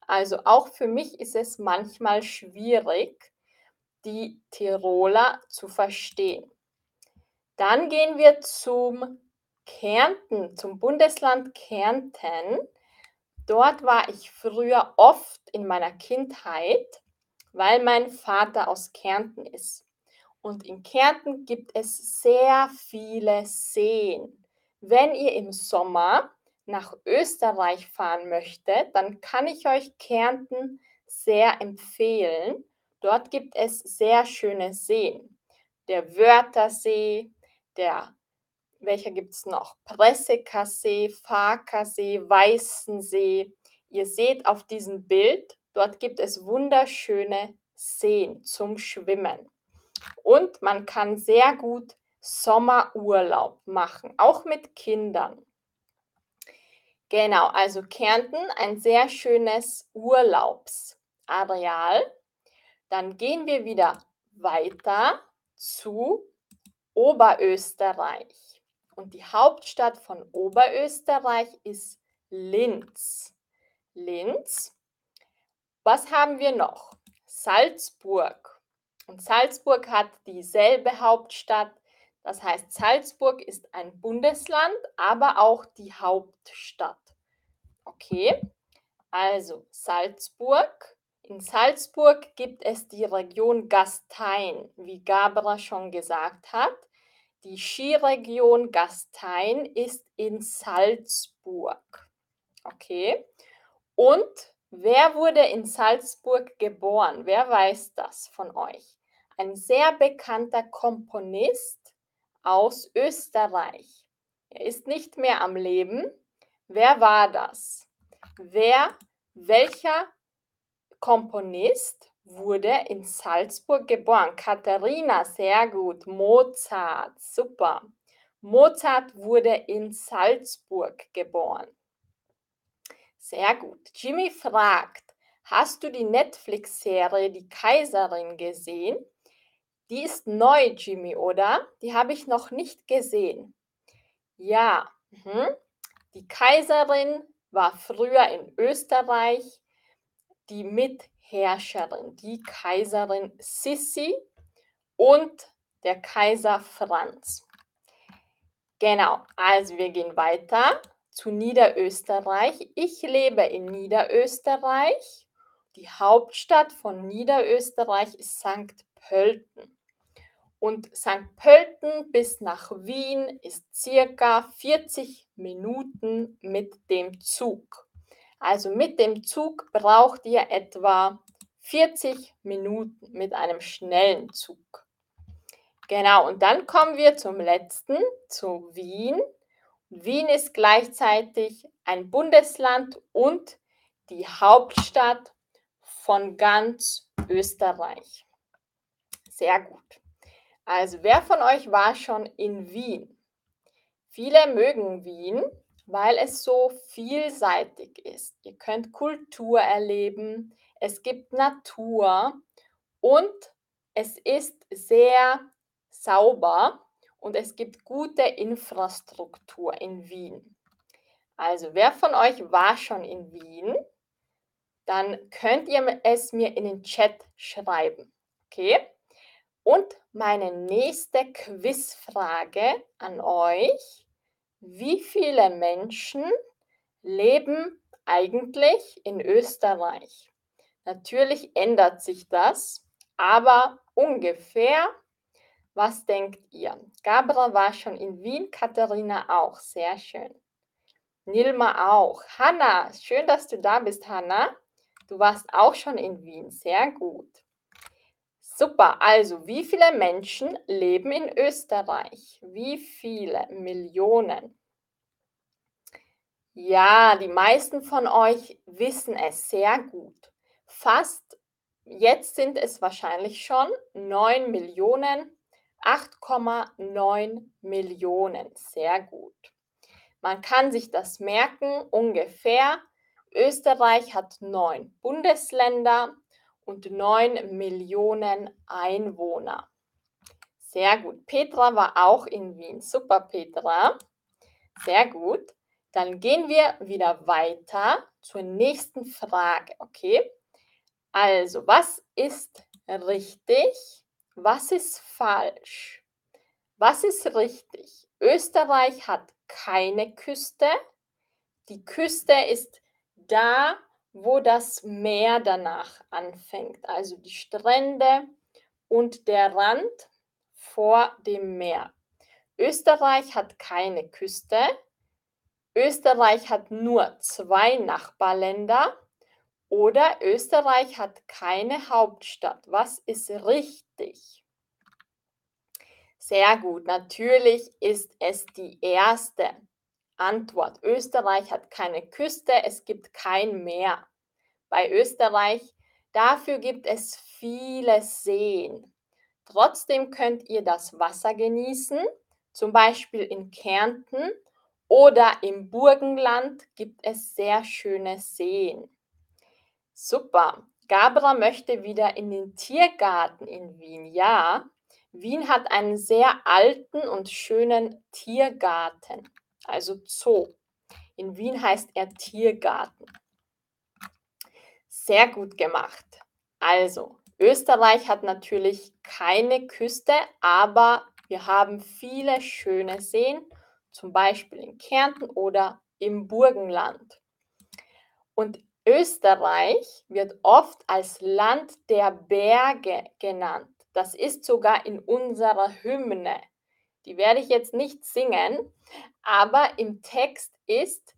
Also 0.07 0.39
auch 0.45 0.67
für 0.67 0.87
mich 0.87 1.19
ist 1.19 1.35
es 1.35 1.57
manchmal 1.57 2.21
schwierig, 2.21 3.31
die 4.03 4.39
Tiroler 4.51 5.41
zu 5.49 5.67
verstehen. 5.67 6.51
Dann 7.57 7.89
gehen 7.89 8.17
wir 8.17 8.41
zum 8.41 9.19
Kärnten, 9.65 10.55
zum 10.55 10.79
Bundesland 10.79 11.55
Kärnten. 11.55 12.59
Dort 13.47 13.83
war 13.83 14.09
ich 14.09 14.31
früher 14.31 14.93
oft 14.97 15.41
in 15.51 15.65
meiner 15.65 15.91
Kindheit, 15.91 17.01
weil 17.53 17.83
mein 17.83 18.09
Vater 18.09 18.67
aus 18.67 18.91
Kärnten 18.91 19.45
ist. 19.45 19.85
Und 20.41 20.67
in 20.67 20.83
Kärnten 20.83 21.45
gibt 21.45 21.71
es 21.75 22.21
sehr 22.21 22.69
viele 22.77 23.45
Seen. 23.45 24.45
Wenn 24.81 25.15
ihr 25.15 25.33
im 25.33 25.51
Sommer 25.51 26.29
nach 26.65 26.95
Österreich 27.05 27.87
fahren 27.87 28.29
möchtet, 28.29 28.93
dann 28.93 29.21
kann 29.21 29.47
ich 29.47 29.67
euch 29.67 29.97
Kärnten 29.97 30.81
sehr 31.07 31.61
empfehlen. 31.61 32.63
Dort 33.01 33.31
gibt 33.31 33.55
es 33.55 33.79
sehr 33.79 34.25
schöne 34.25 34.73
Seen. 34.73 35.37
Der 35.87 36.15
Wörthersee, 36.15 37.31
der, 37.77 38.15
welcher 38.79 39.11
gibt 39.11 39.33
es 39.33 39.45
noch? 39.45 39.75
Pressekassee, 39.85 41.09
Farkasee, 41.09 42.21
Weißensee. 42.27 43.53
Ihr 43.89 44.05
seht 44.05 44.45
auf 44.45 44.63
diesem 44.63 45.07
Bild, 45.07 45.57
dort 45.73 45.99
gibt 45.99 46.19
es 46.19 46.45
wunderschöne 46.45 47.57
Seen 47.75 48.43
zum 48.43 48.77
Schwimmen. 48.77 49.49
Und 50.23 50.61
man 50.61 50.85
kann 50.85 51.17
sehr 51.17 51.55
gut 51.55 51.95
Sommerurlaub 52.19 53.61
machen, 53.65 54.13
auch 54.17 54.45
mit 54.45 54.75
Kindern. 54.75 55.45
Genau, 57.09 57.47
also 57.47 57.83
Kärnten, 57.83 58.49
ein 58.57 58.79
sehr 58.79 59.09
schönes 59.09 59.89
Urlaubsareal. 59.93 62.11
Dann 62.89 63.17
gehen 63.17 63.45
wir 63.45 63.63
wieder 63.63 64.03
weiter 64.31 65.21
zu 65.55 66.23
Oberösterreich. 66.95 68.63
Und 68.95 69.13
die 69.13 69.23
Hauptstadt 69.23 69.99
von 69.99 70.23
Oberösterreich 70.31 71.49
ist 71.63 71.99
Linz. 72.29 73.35
Linz. 73.93 74.75
Was 75.83 76.09
haben 76.11 76.39
wir 76.39 76.55
noch? 76.55 76.97
Salzburg. 77.25 78.61
Und 79.05 79.21
Salzburg 79.21 79.87
hat 79.87 80.09
dieselbe 80.25 80.99
Hauptstadt. 80.99 81.71
Das 82.23 82.41
heißt, 82.41 82.71
Salzburg 82.71 83.41
ist 83.41 83.71
ein 83.71 84.01
Bundesland, 84.01 84.75
aber 84.97 85.37
auch 85.37 85.65
die 85.65 85.93
Hauptstadt. 85.93 86.97
Okay, 87.83 88.41
also 89.11 89.67
Salzburg. 89.69 90.94
In 91.27 91.39
Salzburg 91.39 92.35
gibt 92.35 92.63
es 92.63 92.87
die 92.87 93.03
Region 93.03 93.67
Gastein, 93.67 94.69
wie 94.75 95.03
Gabra 95.03 95.57
schon 95.57 95.89
gesagt 95.89 96.53
hat. 96.53 96.75
Die 97.43 97.57
Skiregion 97.57 98.71
Gastein 98.71 99.65
ist 99.65 100.05
in 100.17 100.41
Salzburg. 100.41 102.07
Okay. 102.63 103.25
Und 103.95 104.53
wer 104.69 105.15
wurde 105.15 105.41
in 105.47 105.65
Salzburg 105.65 106.59
geboren? 106.59 107.25
Wer 107.25 107.49
weiß 107.49 107.95
das 107.95 108.27
von 108.27 108.55
euch? 108.55 108.99
Ein 109.35 109.55
sehr 109.55 109.93
bekannter 109.93 110.61
Komponist 110.61 111.79
aus 112.43 112.91
Österreich. 112.93 114.05
Er 114.51 114.67
ist 114.67 114.85
nicht 114.85 115.17
mehr 115.17 115.41
am 115.41 115.55
Leben. 115.55 116.05
Wer 116.67 117.01
war 117.01 117.31
das? 117.31 117.87
Wer, 118.37 118.95
welcher 119.33 120.07
Komponist 121.05 122.11
wurde 122.23 122.85
in 122.89 123.03
Salzburg 123.03 123.87
geboren? 123.87 124.35
Katharina, 124.35 125.23
sehr 125.23 125.67
gut. 125.67 126.07
Mozart, 126.07 127.19
super. 127.19 127.83
Mozart 128.41 129.15
wurde 129.15 129.53
in 129.67 129.93
Salzburg 129.93 131.05
geboren. 131.13 131.67
Sehr 133.19 133.53
gut. 133.53 133.91
Jimmy 133.93 134.31
fragt, 134.31 135.13
hast 135.43 135.83
du 135.83 135.91
die 135.91 136.05
Netflix-Serie 136.05 137.29
Die 137.29 137.47
Kaiserin 137.49 138.35
gesehen? 138.35 138.97
Die 139.91 140.05
ist 140.05 140.25
neu, 140.25 140.73
Jimmy, 140.75 141.15
oder? 141.15 141.67
Die 141.83 141.93
habe 141.93 142.13
ich 142.13 142.25
noch 142.25 142.49
nicht 142.49 142.87
gesehen. 142.87 143.53
Ja, 144.37 144.89
mhm. 145.11 145.49
die 146.15 146.27
Kaiserin 146.27 147.21
war 147.51 147.77
früher 147.77 148.27
in 148.29 148.51
Österreich 148.57 149.61
die 150.49 150.63
Mitherrscherin, 150.63 152.15
die 152.17 152.41
Kaiserin 152.43 153.31
Sissi 153.39 154.15
und 154.95 155.47
der 155.83 156.01
Kaiser 156.01 156.59
Franz. 156.59 157.45
Genau, 158.79 159.19
also 159.35 159.77
wir 159.77 159.89
gehen 159.89 160.15
weiter 160.17 160.81
zu 161.09 161.31
Niederösterreich. 161.31 162.69
Ich 162.75 163.01
lebe 163.01 163.43
in 163.43 163.65
Niederösterreich. 163.65 165.27
Die 165.75 165.89
Hauptstadt 165.89 166.71
von 166.73 167.07
Niederösterreich 167.07 168.13
ist 168.15 168.39
St. 168.39 168.85
Pölten. 168.95 169.77
Und 170.59 170.95
St. 170.95 171.35
Pölten 171.35 172.11
bis 172.11 172.41
nach 172.41 172.71
Wien 172.71 173.39
ist 173.41 173.63
circa 173.73 174.49
40 174.57 175.27
Minuten 175.35 176.37
mit 176.41 176.89
dem 176.89 177.19
Zug. 177.21 177.84
Also 178.45 178.69
mit 178.69 178.99
dem 178.99 179.23
Zug 179.23 179.71
braucht 179.73 180.23
ihr 180.27 180.51
etwa 180.51 181.17
40 181.61 182.35
Minuten 182.43 183.11
mit 183.11 183.33
einem 183.33 183.59
schnellen 183.59 184.31
Zug. 184.33 184.85
Genau, 185.87 186.27
und 186.27 186.43
dann 186.43 186.67
kommen 186.67 186.95
wir 186.95 187.17
zum 187.17 187.37
letzten, 187.37 187.97
zu 188.29 188.69
Wien. 188.75 189.19
Wien 189.89 190.27
ist 190.27 190.53
gleichzeitig 190.53 191.67
ein 191.85 192.11
Bundesland 192.11 193.01
und 193.13 193.57
die 194.11 194.27
Hauptstadt 194.27 195.33
von 195.81 196.37
ganz 196.37 197.09
Österreich. 197.27 198.27
Sehr 199.31 199.59
gut. 199.59 200.01
Also 200.65 200.99
wer 201.01 201.23
von 201.23 201.41
euch 201.41 201.71
war 201.71 201.95
schon 201.95 202.27
in 202.37 202.69
Wien? 202.69 203.17
Viele 204.09 204.53
mögen 204.53 205.03
Wien, 205.03 205.43
weil 205.85 206.17
es 206.17 206.43
so 206.43 206.71
vielseitig 206.89 208.03
ist. 208.05 208.35
Ihr 208.43 208.57
könnt 208.57 208.91
Kultur 208.91 209.59
erleben, 209.59 210.55
es 210.79 211.03
gibt 211.03 211.33
Natur 211.33 212.33
und 213.01 213.53
es 213.93 214.17
ist 214.17 214.65
sehr 214.71 215.39
sauber 215.89 216.85
und 217.19 217.35
es 217.35 217.55
gibt 217.55 217.85
gute 217.85 218.23
Infrastruktur 218.23 219.79
in 219.81 220.09
Wien. 220.09 220.55
Also 221.37 221.73
wer 221.73 221.91
von 221.91 222.13
euch 222.13 222.51
war 222.51 222.77
schon 222.77 223.03
in 223.03 223.31
Wien? 223.31 223.75
Dann 224.85 225.29
könnt 225.31 225.67
ihr 225.67 226.01
es 226.03 226.33
mir 226.33 226.55
in 226.55 226.65
den 226.65 226.83
Chat 226.83 227.25
schreiben. 227.35 228.13
Okay? 228.47 228.79
Und 229.63 229.87
meine 230.13 230.51
nächste 230.51 231.31
Quizfrage 231.31 232.83
an 232.99 233.19
euch. 233.19 234.04
Wie 234.59 235.01
viele 235.01 235.49
Menschen 235.49 236.23
leben 237.01 237.79
eigentlich 238.05 239.01
in 239.03 239.21
Österreich? 239.21 240.31
Natürlich 240.85 241.51
ändert 241.55 242.01
sich 242.01 242.29
das, 242.29 242.85
aber 243.17 243.79
ungefähr 243.93 244.89
was 245.75 246.05
denkt 246.05 246.41
ihr? 246.53 246.79
Gabra 247.03 247.53
war 247.53 247.73
schon 247.73 247.97
in 247.97 248.23
Wien, 248.23 248.49
Katharina 248.49 249.25
auch. 249.27 249.59
Sehr 249.59 249.97
schön. 249.97 250.33
Nilma 251.25 251.91
auch. 251.91 252.23
Hanna, 252.39 252.93
schön, 252.93 253.27
dass 253.27 253.47
du 253.47 253.59
da 253.59 253.79
bist, 253.79 254.07
Hanna. 254.07 254.55
Du 255.09 255.19
warst 255.19 255.45
auch 255.53 255.75
schon 255.75 255.97
in 255.97 256.23
Wien. 256.23 256.49
Sehr 256.49 256.91
gut. 256.91 257.44
Super. 258.57 259.01
Also, 259.01 259.45
wie 259.45 259.65
viele 259.65 259.91
Menschen 259.91 260.57
leben 260.65 261.11
in 261.11 261.37
Österreich? 261.37 262.39
Wie 262.41 262.77
viele 262.77 263.47
Millionen? 263.51 264.57
Ja, 266.53 267.17
die 267.17 267.27
meisten 267.27 267.81
von 267.81 268.07
euch 268.07 268.57
wissen 268.65 269.13
es 269.17 269.49
sehr 269.49 269.79
gut. 269.79 270.31
Fast, 270.67 271.37
jetzt 271.83 272.35
sind 272.35 272.57
es 272.57 272.81
wahrscheinlich 272.81 273.45
schon 273.45 273.67
9 273.93 274.49
Millionen 274.51 275.37
8,9 275.83 277.49
Millionen. 277.59 278.55
Sehr 278.55 279.01
gut. 279.01 279.35
Man 280.21 280.39
kann 280.39 280.71
sich 280.71 280.91
das 280.91 281.19
merken, 281.19 281.81
ungefähr. 281.91 282.79
Österreich 283.33 284.15
hat 284.15 284.37
neun 284.39 284.97
Bundesländer 285.01 286.15
und 286.65 286.91
neun 286.91 287.57
Millionen 287.57 288.49
Einwohner. 288.67 289.69
Sehr 290.57 290.97
gut. 290.97 291.25
Petra 291.25 291.73
war 291.75 291.93
auch 291.95 292.27
in 292.27 292.57
Wien. 292.57 292.81
Super, 292.81 293.21
Petra. 293.21 293.97
Sehr 294.83 295.07
gut. 295.07 295.53
Dann 295.93 296.19
gehen 296.19 296.49
wir 296.49 296.75
wieder 296.81 297.25
weiter 297.25 298.05
zur 298.21 298.41
nächsten 298.41 299.05
Frage. 299.05 299.73
Okay. 299.79 300.29
Also, 301.13 301.65
was 301.65 302.03
ist 302.15 302.65
richtig? 302.89 304.03
Was 304.35 304.73
ist 304.73 304.99
falsch? 304.99 306.03
Was 306.77 307.05
ist 307.05 307.33
richtig? 307.33 308.09
Österreich 308.19 309.07
hat 309.07 309.33
keine 309.47 310.13
Küste. 310.13 310.67
Die 311.69 311.85
Küste 311.85 312.33
ist 312.49 312.81
da, 313.15 313.77
wo 314.15 314.39
das 314.39 314.81
Meer 314.83 315.41
danach 315.41 316.01
anfängt, 316.09 316.87
also 316.87 317.17
die 317.17 317.31
Strände 317.31 318.23
und 318.87 319.27
der 319.27 319.53
Rand 319.53 320.09
vor 320.53 321.15
dem 321.25 321.57
Meer. 321.57 321.93
Österreich 322.57 323.35
hat 323.35 323.59
keine 323.59 324.07
Küste. 324.07 324.57
Österreich 325.75 326.49
hat 326.49 326.71
nur 326.71 327.19
zwei 327.19 327.75
Nachbarländer 327.75 328.97
oder 329.67 330.19
Österreich 330.21 330.97
hat 330.97 331.27
keine 331.27 331.89
Hauptstadt. 331.89 332.63
Was 332.71 332.99
ist 332.99 333.29
richtig? 333.29 334.45
Sehr 336.17 336.57
gut. 336.57 336.87
Natürlich 336.87 337.69
ist 337.81 338.15
es 338.19 338.45
die 338.45 338.79
erste 338.81 339.49
Antwort. 340.17 340.79
Österreich 340.83 341.51
hat 341.51 341.71
keine 341.71 342.01
Küste, 342.07 342.53
es 342.63 342.85
gibt 342.85 343.13
kein 343.13 343.63
Meer. 343.63 344.05
Bei 344.69 344.91
Österreich, 344.91 345.75
dafür 346.11 346.59
gibt 346.59 346.87
es 346.87 347.15
viele 347.15 348.01
Seen. 348.01 348.93
Trotzdem 349.45 350.09
könnt 350.09 350.49
ihr 350.49 350.63
das 350.63 350.97
Wasser 350.97 351.33
genießen, 351.33 351.99
zum 352.51 352.71
Beispiel 352.71 353.21
in 353.21 353.51
Kärnten 353.51 354.31
oder 354.87 355.31
im 355.41 355.69
Burgenland 355.69 356.63
gibt 356.75 356.99
es 357.03 357.35
sehr 357.35 357.63
schöne 357.63 358.19
Seen. 358.19 358.89
Super. 359.93 360.65
Gabra 360.87 361.33
möchte 361.33 361.83
wieder 361.83 362.15
in 362.15 362.29
den 362.29 362.55
Tiergarten 362.55 363.47
in 363.47 363.79
Wien. 363.79 364.13
Ja, 364.13 364.69
Wien 365.11 365.47
hat 365.47 365.71
einen 365.71 365.97
sehr 365.97 366.45
alten 366.45 367.07
und 367.07 367.29
schönen 367.29 368.03
Tiergarten, 368.11 369.29
also 369.67 369.99
Zoo. 370.05 370.53
In 371.15 371.37
Wien 371.37 371.61
heißt 371.61 371.89
er 371.93 372.09
Tiergarten. 372.09 373.05
Sehr 374.89 375.27
gut 375.27 375.57
gemacht. 375.57 376.05
Also, 376.59 377.19
Österreich 377.39 378.07
hat 378.07 378.23
natürlich 378.23 378.93
keine 379.03 379.67
Küste, 379.67 380.13
aber 380.41 381.05
wir 381.27 381.45
haben 381.47 381.79
viele 381.79 382.41
schöne 382.41 383.01
Seen, 383.01 383.45
zum 383.91 384.13
Beispiel 384.13 384.59
in 384.59 384.77
Kärnten 384.77 385.29
oder 385.29 385.81
im 385.99 386.27
Burgenland. 386.27 387.21
Und 388.35 388.59
Österreich 388.87 390.03
wird 390.09 390.37
oft 390.43 390.83
als 390.87 391.19
Land 391.21 391.73
der 391.89 392.11
Berge 392.11 393.05
genannt. 393.19 393.69
Das 393.93 394.13
ist 394.13 394.45
sogar 394.45 394.85
in 394.85 394.99
unserer 394.99 395.69
Hymne. 395.81 396.41
Die 397.05 397.17
werde 397.17 397.39
ich 397.39 397.49
jetzt 397.49 397.73
nicht 397.73 398.03
singen, 398.03 398.73
aber 399.21 399.77
im 399.77 400.01
Text 400.01 400.53
ist 400.67 401.15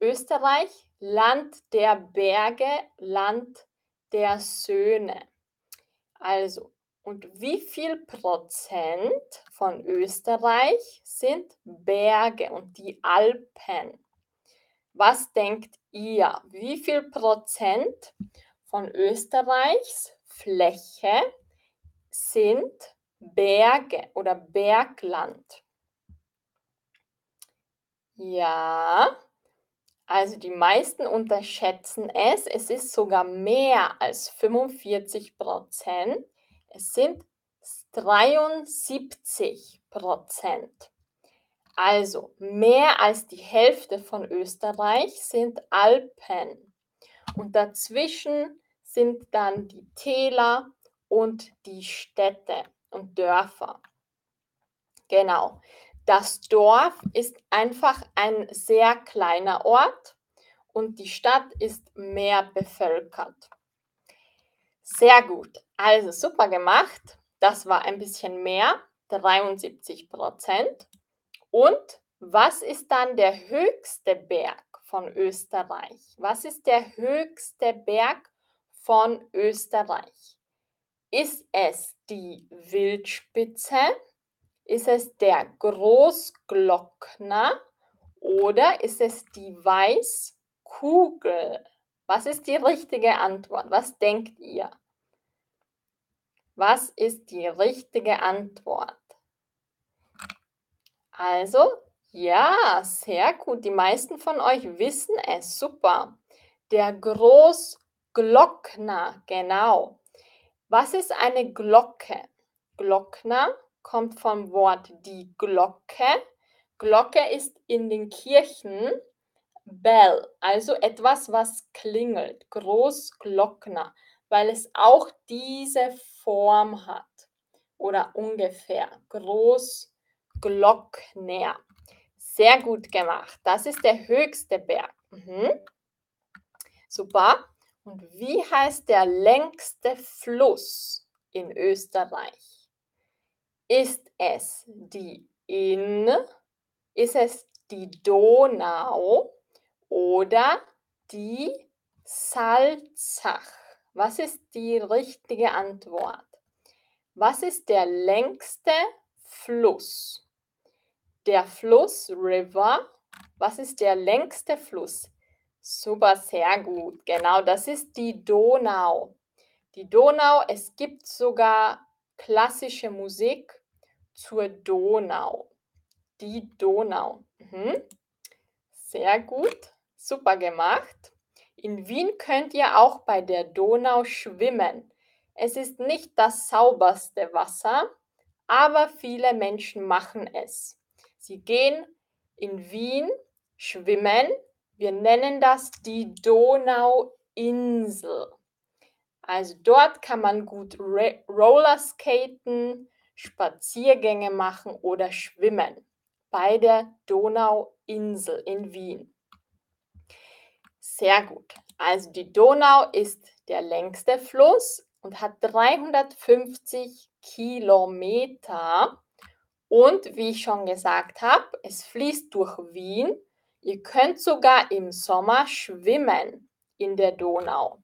Österreich 0.00 0.70
Land 1.00 1.56
der 1.72 1.96
Berge, 1.96 2.68
Land 2.98 3.66
der 4.12 4.38
Söhne. 4.40 5.28
Also, 6.14 6.72
und 7.02 7.28
wie 7.40 7.60
viel 7.60 7.96
Prozent 8.06 9.42
von 9.50 9.84
Österreich 9.86 11.00
sind 11.02 11.56
Berge 11.64 12.52
und 12.52 12.78
die 12.78 13.00
Alpen? 13.02 13.98
Was 14.92 15.32
denkt 15.32 15.74
ihr? 15.90 16.40
Wie 16.44 16.76
viel 16.76 17.02
Prozent 17.10 18.14
von 18.64 18.88
Österreichs 18.88 20.12
Fläche 20.24 21.22
sind 22.10 22.72
Berge 23.34 24.10
oder 24.14 24.34
Bergland. 24.34 25.62
Ja, 28.14 29.16
also 30.06 30.38
die 30.38 30.50
meisten 30.50 31.06
unterschätzen 31.06 32.10
es. 32.10 32.46
Es 32.46 32.68
ist 32.70 32.92
sogar 32.92 33.24
mehr 33.24 34.00
als 34.00 34.28
45 34.28 35.38
Prozent. 35.38 36.26
Es 36.68 36.92
sind 36.92 37.24
73 37.92 39.80
Prozent. 39.90 40.90
Also 41.74 42.34
mehr 42.38 43.00
als 43.00 43.26
die 43.26 43.36
Hälfte 43.36 43.98
von 43.98 44.30
Österreich 44.30 45.22
sind 45.22 45.62
Alpen. 45.70 46.74
Und 47.36 47.56
dazwischen 47.56 48.60
sind 48.82 49.26
dann 49.30 49.68
die 49.68 49.86
Täler 49.94 50.68
und 51.08 51.50
die 51.64 51.82
Städte 51.82 52.64
und 52.92 53.18
Dörfer. 53.18 53.80
Genau. 55.08 55.60
Das 56.06 56.40
Dorf 56.40 56.94
ist 57.12 57.36
einfach 57.50 58.02
ein 58.14 58.48
sehr 58.50 58.96
kleiner 58.96 59.64
Ort 59.64 60.16
und 60.72 60.98
die 60.98 61.08
Stadt 61.08 61.52
ist 61.60 61.96
mehr 61.96 62.50
bevölkert. 62.54 63.50
Sehr 64.82 65.22
gut. 65.22 65.62
Also 65.76 66.10
super 66.10 66.48
gemacht. 66.48 67.18
Das 67.40 67.66
war 67.66 67.84
ein 67.84 67.98
bisschen 67.98 68.42
mehr, 68.42 68.80
73 69.08 70.08
Prozent. 70.08 70.88
Und 71.50 72.00
was 72.18 72.62
ist 72.62 72.90
dann 72.90 73.16
der 73.16 73.48
höchste 73.48 74.16
Berg 74.16 74.64
von 74.84 75.08
Österreich? 75.08 76.14
Was 76.18 76.44
ist 76.44 76.66
der 76.66 76.96
höchste 76.96 77.74
Berg 77.74 78.30
von 78.70 79.24
Österreich? 79.32 80.38
Ist 81.10 81.46
es 81.52 81.94
die 82.12 82.46
Wildspitze? 82.50 83.78
Ist 84.64 84.88
es 84.88 85.16
der 85.16 85.46
Großglockner? 85.58 87.60
Oder 88.20 88.84
ist 88.84 89.00
es 89.00 89.24
die 89.26 89.56
Weißkugel? 89.64 91.64
Was 92.06 92.26
ist 92.26 92.46
die 92.46 92.56
richtige 92.56 93.18
Antwort? 93.18 93.70
Was 93.70 93.98
denkt 93.98 94.38
ihr? 94.38 94.70
Was 96.54 96.90
ist 96.90 97.30
die 97.30 97.46
richtige 97.46 98.20
Antwort? 98.20 98.98
Also, 101.12 101.72
ja, 102.10 102.82
sehr 102.84 103.32
gut. 103.34 103.64
Die 103.64 103.70
meisten 103.70 104.18
von 104.18 104.40
euch 104.40 104.78
wissen 104.78 105.16
es. 105.26 105.58
Super. 105.58 106.18
Der 106.70 106.92
Großglockner, 106.92 109.22
genau. 109.26 109.98
Was 110.72 110.94
ist 110.94 111.12
eine 111.12 111.52
Glocke? 111.52 112.22
Glockner 112.78 113.54
kommt 113.82 114.18
vom 114.18 114.50
Wort 114.52 114.90
die 115.04 115.30
Glocke. 115.36 116.22
Glocke 116.78 117.20
ist 117.30 117.60
in 117.66 117.90
den 117.90 118.08
Kirchen 118.08 118.90
Bell, 119.66 120.26
also 120.40 120.72
etwas, 120.76 121.30
was 121.30 121.70
klingelt. 121.74 122.48
Großglockner, 122.48 123.94
weil 124.30 124.48
es 124.48 124.70
auch 124.72 125.10
diese 125.28 125.94
Form 126.22 126.86
hat. 126.86 127.28
Oder 127.76 128.10
ungefähr. 128.14 128.88
Großglockner. 129.10 131.58
Sehr 132.16 132.62
gut 132.62 132.90
gemacht. 132.90 133.38
Das 133.44 133.66
ist 133.66 133.84
der 133.84 134.08
höchste 134.08 134.58
Berg. 134.58 134.94
Mhm. 135.10 135.50
Super. 136.88 137.51
Und 137.84 138.02
wie 138.12 138.44
heißt 138.44 138.88
der 138.88 139.06
längste 139.06 139.96
Fluss 139.96 141.06
in 141.32 141.56
Österreich? 141.56 142.70
Ist 143.66 144.10
es 144.18 144.64
die 144.66 145.28
Inn? 145.46 146.08
Ist 146.94 147.16
es 147.16 147.48
die 147.70 147.90
Donau 148.02 149.34
oder 149.88 150.60
die 151.10 151.52
Salzach? 152.04 153.50
Was 153.94 154.18
ist 154.18 154.40
die 154.54 154.78
richtige 154.78 155.50
Antwort? 155.50 156.24
Was 157.14 157.42
ist 157.42 157.68
der 157.68 157.86
längste 157.86 158.72
Fluss? 159.16 160.26
Der 161.26 161.44
Fluss 161.44 162.10
River. 162.10 162.88
Was 163.36 163.58
ist 163.58 163.80
der 163.80 163.96
längste 163.96 164.56
Fluss? 164.56 165.11
Super, 165.64 166.16
sehr 166.16 166.60
gut. 166.60 167.06
Genau, 167.06 167.40
das 167.40 167.68
ist 167.68 167.96
die 167.96 168.24
Donau. 168.24 169.14
Die 169.76 169.88
Donau, 169.88 170.42
es 170.48 170.74
gibt 170.74 171.06
sogar 171.06 171.86
klassische 172.16 172.90
Musik 172.90 173.62
zur 174.12 174.48
Donau. 174.48 175.48
Die 176.20 176.50
Donau. 176.58 177.22
Mhm. 177.38 177.80
Sehr 178.72 179.20
gut, 179.20 179.72
super 179.96 180.36
gemacht. 180.36 181.12
In 181.54 181.86
Wien 181.86 182.18
könnt 182.18 182.54
ihr 182.54 182.76
auch 182.76 183.02
bei 183.02 183.20
der 183.20 183.44
Donau 183.44 184.02
schwimmen. 184.02 184.92
Es 185.34 185.56
ist 185.56 185.78
nicht 185.78 186.18
das 186.18 186.48
sauberste 186.48 187.32
Wasser, 187.32 187.88
aber 188.48 188.88
viele 188.88 189.32
Menschen 189.32 189.84
machen 189.84 190.26
es. 190.34 190.76
Sie 191.18 191.38
gehen 191.38 191.86
in 192.36 192.70
Wien 192.72 193.08
schwimmen 193.56 194.28
wir 194.82 194.90
nennen 194.90 195.40
das 195.40 195.70
die 195.70 196.12
Donauinsel. 196.16 197.06
Also 199.22 199.54
dort 199.62 200.02
kann 200.02 200.20
man 200.20 200.44
gut 200.44 200.76
Rollerskaten, 201.28 202.90
Spaziergänge 203.14 204.32
machen 204.32 204.72
oder 204.82 205.12
schwimmen 205.12 205.86
bei 206.32 206.58
der 206.58 206.92
Donauinsel 207.06 208.42
in 208.44 208.72
Wien. 208.72 209.14
Sehr 210.80 211.26
gut. 211.26 211.54
Also 211.78 212.10
die 212.10 212.32
Donau 212.32 212.90
ist 212.90 213.24
der 213.46 213.62
längste 213.62 214.18
Fluss 214.18 214.84
und 215.00 215.20
hat 215.20 215.36
350 215.42 217.08
Kilometer. 217.22 219.00
Und 219.68 220.16
wie 220.16 220.30
ich 220.30 220.42
schon 220.42 220.66
gesagt 220.66 221.22
habe, 221.22 221.46
es 221.62 221.84
fließt 221.84 222.34
durch 222.34 222.58
Wien 222.72 223.16
Ihr 223.62 223.80
könnt 223.80 224.20
sogar 224.20 224.72
im 224.72 224.90
Sommer 224.90 225.46
schwimmen 225.46 226.50
in 226.78 226.96
der 226.96 227.12
Donau. 227.12 227.78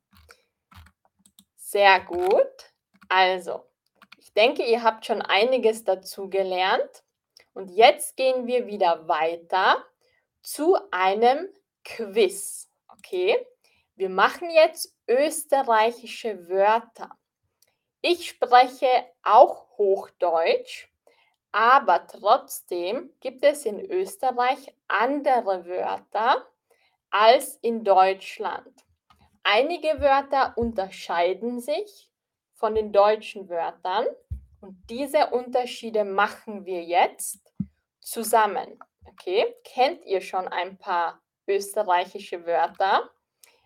Sehr 1.56 2.00
gut. 2.00 2.74
Also, 3.08 3.64
ich 4.18 4.32
denke, 4.32 4.64
ihr 4.64 4.82
habt 4.82 5.06
schon 5.06 5.22
einiges 5.22 5.84
dazu 5.84 6.28
gelernt. 6.28 7.04
Und 7.54 7.70
jetzt 7.70 8.16
gehen 8.16 8.48
wir 8.48 8.66
wieder 8.66 9.06
weiter 9.06 9.84
zu 10.42 10.76
einem 10.90 11.48
Quiz. 11.84 12.68
Okay? 12.88 13.46
Wir 13.94 14.08
machen 14.10 14.50
jetzt 14.50 14.96
österreichische 15.06 16.48
Wörter. 16.48 17.16
Ich 18.00 18.28
spreche 18.28 18.88
auch 19.22 19.78
Hochdeutsch 19.78 20.87
aber 21.58 22.06
trotzdem 22.06 23.10
gibt 23.18 23.44
es 23.44 23.66
in 23.66 23.80
Österreich 23.80 24.72
andere 24.86 25.66
Wörter 25.66 26.46
als 27.10 27.56
in 27.62 27.82
Deutschland. 27.82 28.72
Einige 29.42 30.00
Wörter 30.00 30.56
unterscheiden 30.56 31.58
sich 31.58 32.12
von 32.54 32.76
den 32.76 32.92
deutschen 32.92 33.48
Wörtern 33.48 34.06
Und 34.60 34.76
diese 34.88 35.30
Unterschiede 35.30 36.04
machen 36.04 36.64
wir 36.64 36.84
jetzt 36.84 37.40
zusammen. 37.98 38.78
Okay, 39.04 39.56
kennt 39.64 40.04
ihr 40.04 40.20
schon 40.20 40.46
ein 40.46 40.78
paar 40.78 41.20
österreichische 41.48 42.46
Wörter? 42.46 43.10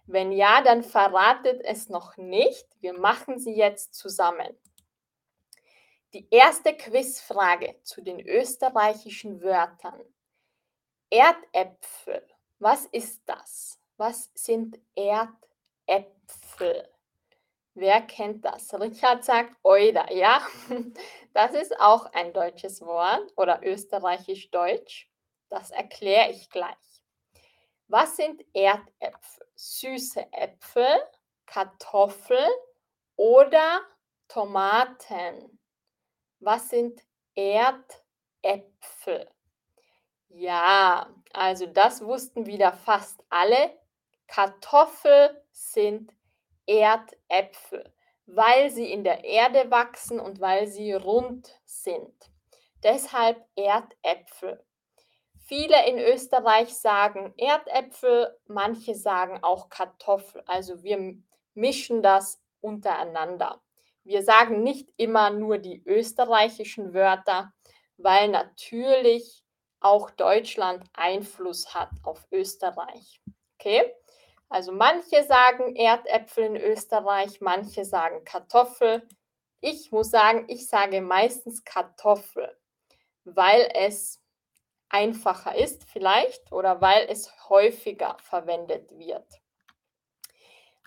Wenn 0.07 0.33
ja, 0.33 0.63
dann 0.63 0.83
verratet 0.83 1.61
es 1.63 1.91
noch 1.91 2.17
nicht. 2.17 2.67
Wir 2.81 2.99
machen 2.99 3.39
sie 3.39 3.55
jetzt 3.55 3.95
zusammen. 3.95 4.57
Die 6.15 6.29
erste 6.31 6.77
Quizfrage 6.77 7.81
zu 7.85 8.03
den 8.03 8.21
österreichischen 8.21 9.41
Wörtern. 9.41 10.05
Erdäpfel. 11.09 12.29
Was 12.59 12.85
ist 12.87 13.23
das? 13.25 13.81
Was 13.97 14.31
sind 14.35 14.79
Erdäpfel? 14.95 16.87
Wer 17.73 18.03
kennt 18.03 18.45
das? 18.45 18.79
Richard 18.79 19.25
sagt 19.25 19.57
Euda, 19.63 20.11
ja? 20.13 20.47
Das 21.33 21.55
ist 21.55 21.81
auch 21.81 22.05
ein 22.13 22.35
deutsches 22.35 22.83
Wort 22.83 23.33
oder 23.37 23.63
österreichisch-deutsch. 23.63 25.11
Das 25.49 25.71
erkläre 25.71 26.31
ich 26.31 26.51
gleich. 26.51 27.03
Was 27.89 28.17
sind 28.17 28.45
Erdäpfel? 28.53 29.47
Süße 29.55 30.31
Äpfel, 30.31 31.03
Kartoffeln 31.47 32.51
oder 33.17 33.81
Tomaten? 34.29 35.59
Was 36.45 36.71
sind 36.71 37.01
Erdäpfel? 37.37 39.31
Ja, 40.29 41.07
also 41.33 41.67
das 41.67 42.05
wussten 42.05 42.47
wieder 42.47 42.73
fast 42.73 43.23
alle. 43.31 43.79
Kartoffel 44.27 45.41
sind 45.53 46.13
Erdäpfel, 46.67 47.95
weil 48.27 48.71
sie 48.71 48.91
in 48.91 49.05
der 49.05 49.23
Erde 49.23 49.71
wachsen 49.71 50.19
und 50.19 50.41
weil 50.41 50.67
sie 50.67 50.93
rund 50.95 51.49
sind. 51.65 52.13
Deshalb 52.83 53.41
Erdäpfel. 53.55 54.65
Viele 55.45 55.87
in 55.87 56.01
Österreich 56.01 56.75
sagen 56.75 57.35
Erdäpfel, 57.37 58.37
manche 58.49 58.97
sagen 58.97 59.45
auch 59.45 59.69
Kartoffel. 59.69 60.43
Also 60.47 60.83
wir 60.83 61.23
mischen 61.55 62.03
das 62.03 62.43
untereinander. 62.61 63.62
Wir 64.05 64.23
sagen 64.23 64.63
nicht 64.63 64.89
immer 64.97 65.31
nur 65.31 65.59
die 65.59 65.83
österreichischen 65.87 66.93
Wörter, 66.93 67.53
weil 67.97 68.29
natürlich 68.29 69.45
auch 69.81 70.11
Deutschland 70.11 70.85
Einfluss 70.93 71.75
hat 71.75 71.91
auf 72.03 72.27
Österreich. 72.31 73.21
Okay? 73.59 73.93
Also 74.49 74.73
manche 74.73 75.25
sagen 75.25 75.77
Erdäpfel 75.77 76.45
in 76.45 76.57
Österreich, 76.57 77.41
manche 77.41 77.85
sagen 77.85 78.25
Kartoffel. 78.25 79.09
Ich 79.61 79.93
muss 79.93 80.11
sagen, 80.11 80.45
ich 80.49 80.69
sage 80.69 81.01
meistens 81.01 81.65
Kartoffel, 81.65 82.55
weil 83.25 83.71
es 83.75 84.21
einfacher 84.89 85.55
ist 85.55 85.89
vielleicht 85.89 86.53
oder 86.53 86.81
weil 86.81 87.07
es 87.09 87.33
häufiger 87.49 88.17
verwendet 88.21 88.91
wird. 88.99 89.27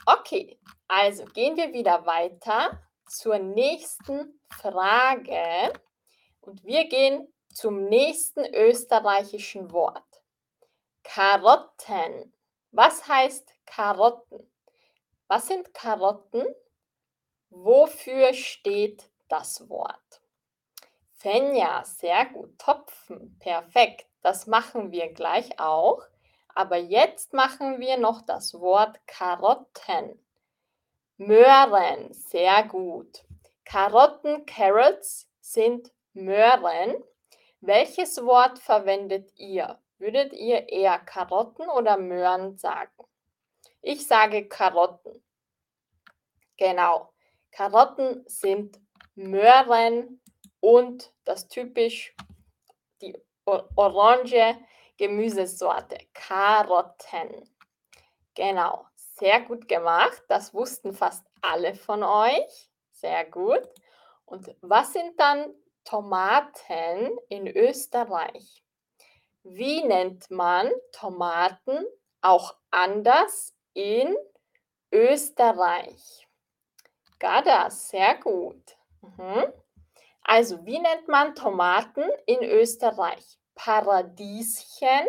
Okay, 0.05 0.59
also 0.87 1.25
gehen 1.25 1.57
wir 1.57 1.73
wieder 1.73 2.05
weiter 2.05 2.79
zur 3.17 3.39
nächsten 3.39 4.39
Frage 4.49 5.73
und 6.41 6.63
wir 6.63 6.87
gehen 6.87 7.33
zum 7.53 7.85
nächsten 7.85 8.45
österreichischen 8.53 9.71
Wort. 9.71 10.03
Karotten. 11.03 12.33
Was 12.71 13.07
heißt 13.07 13.53
Karotten? 13.65 14.51
Was 15.27 15.47
sind 15.47 15.73
Karotten? 15.73 16.45
Wofür 17.49 18.33
steht 18.33 19.09
das 19.29 19.69
Wort? 19.69 20.21
Fenja, 21.13 21.85
sehr 21.85 22.25
gut. 22.25 22.59
Topfen, 22.59 23.39
perfekt. 23.39 24.07
Das 24.21 24.45
machen 24.45 24.91
wir 24.91 25.13
gleich 25.13 25.59
auch. 25.59 26.03
Aber 26.53 26.77
jetzt 26.77 27.33
machen 27.33 27.79
wir 27.79 27.97
noch 27.97 28.21
das 28.21 28.59
Wort 28.59 28.99
Karotten. 29.07 30.19
Möhren, 31.17 32.13
sehr 32.13 32.63
gut. 32.63 33.23
Karotten, 33.63 34.45
Carrots 34.45 35.29
sind 35.39 35.91
Möhren. 36.13 36.95
Welches 37.61 38.23
Wort 38.23 38.59
verwendet 38.59 39.31
ihr? 39.37 39.79
Würdet 39.97 40.33
ihr 40.33 40.67
eher 40.69 40.99
Karotten 40.99 41.69
oder 41.69 41.97
Möhren 41.97 42.57
sagen? 42.57 42.91
Ich 43.81 44.05
sage 44.05 44.47
Karotten. 44.47 45.23
Genau. 46.57 47.13
Karotten 47.51 48.23
sind 48.27 48.79
Möhren 49.15 50.21
und 50.59 51.13
das 51.23 51.47
typisch 51.47 52.13
die 53.01 53.17
orange 53.45 54.57
Gemüsesorte 54.97 55.97
Karotten. 56.13 57.49
Genau. 58.33 58.85
Sehr 59.17 59.39
gut 59.41 59.69
gemacht. 59.69 60.21
Das 60.27 60.53
wussten 60.53 60.93
fast 60.93 61.25
alle 61.41 61.73
von 61.73 62.03
euch. 62.03 62.69
Sehr 62.91 63.23
gut. 63.23 63.61
Und 64.25 64.53
was 64.59 64.91
sind 64.91 65.17
dann 65.17 65.53
Tomaten 65.85 67.17
in 67.29 67.47
Österreich? 67.47 68.61
Wie 69.43 69.83
nennt 69.83 70.29
man 70.31 70.69
Tomaten 70.91 71.85
auch 72.21 72.55
anders 72.71 73.55
in 73.73 74.17
Österreich? 74.91 76.27
Gada, 77.17 77.69
sehr 77.69 78.15
gut. 78.15 78.75
Mhm. 79.01 79.45
Also, 80.23 80.65
wie 80.65 80.79
nennt 80.79 81.07
man 81.07 81.35
Tomaten 81.35 82.03
in 82.25 82.43
Österreich? 82.43 83.39
Paradieschen, 83.53 85.07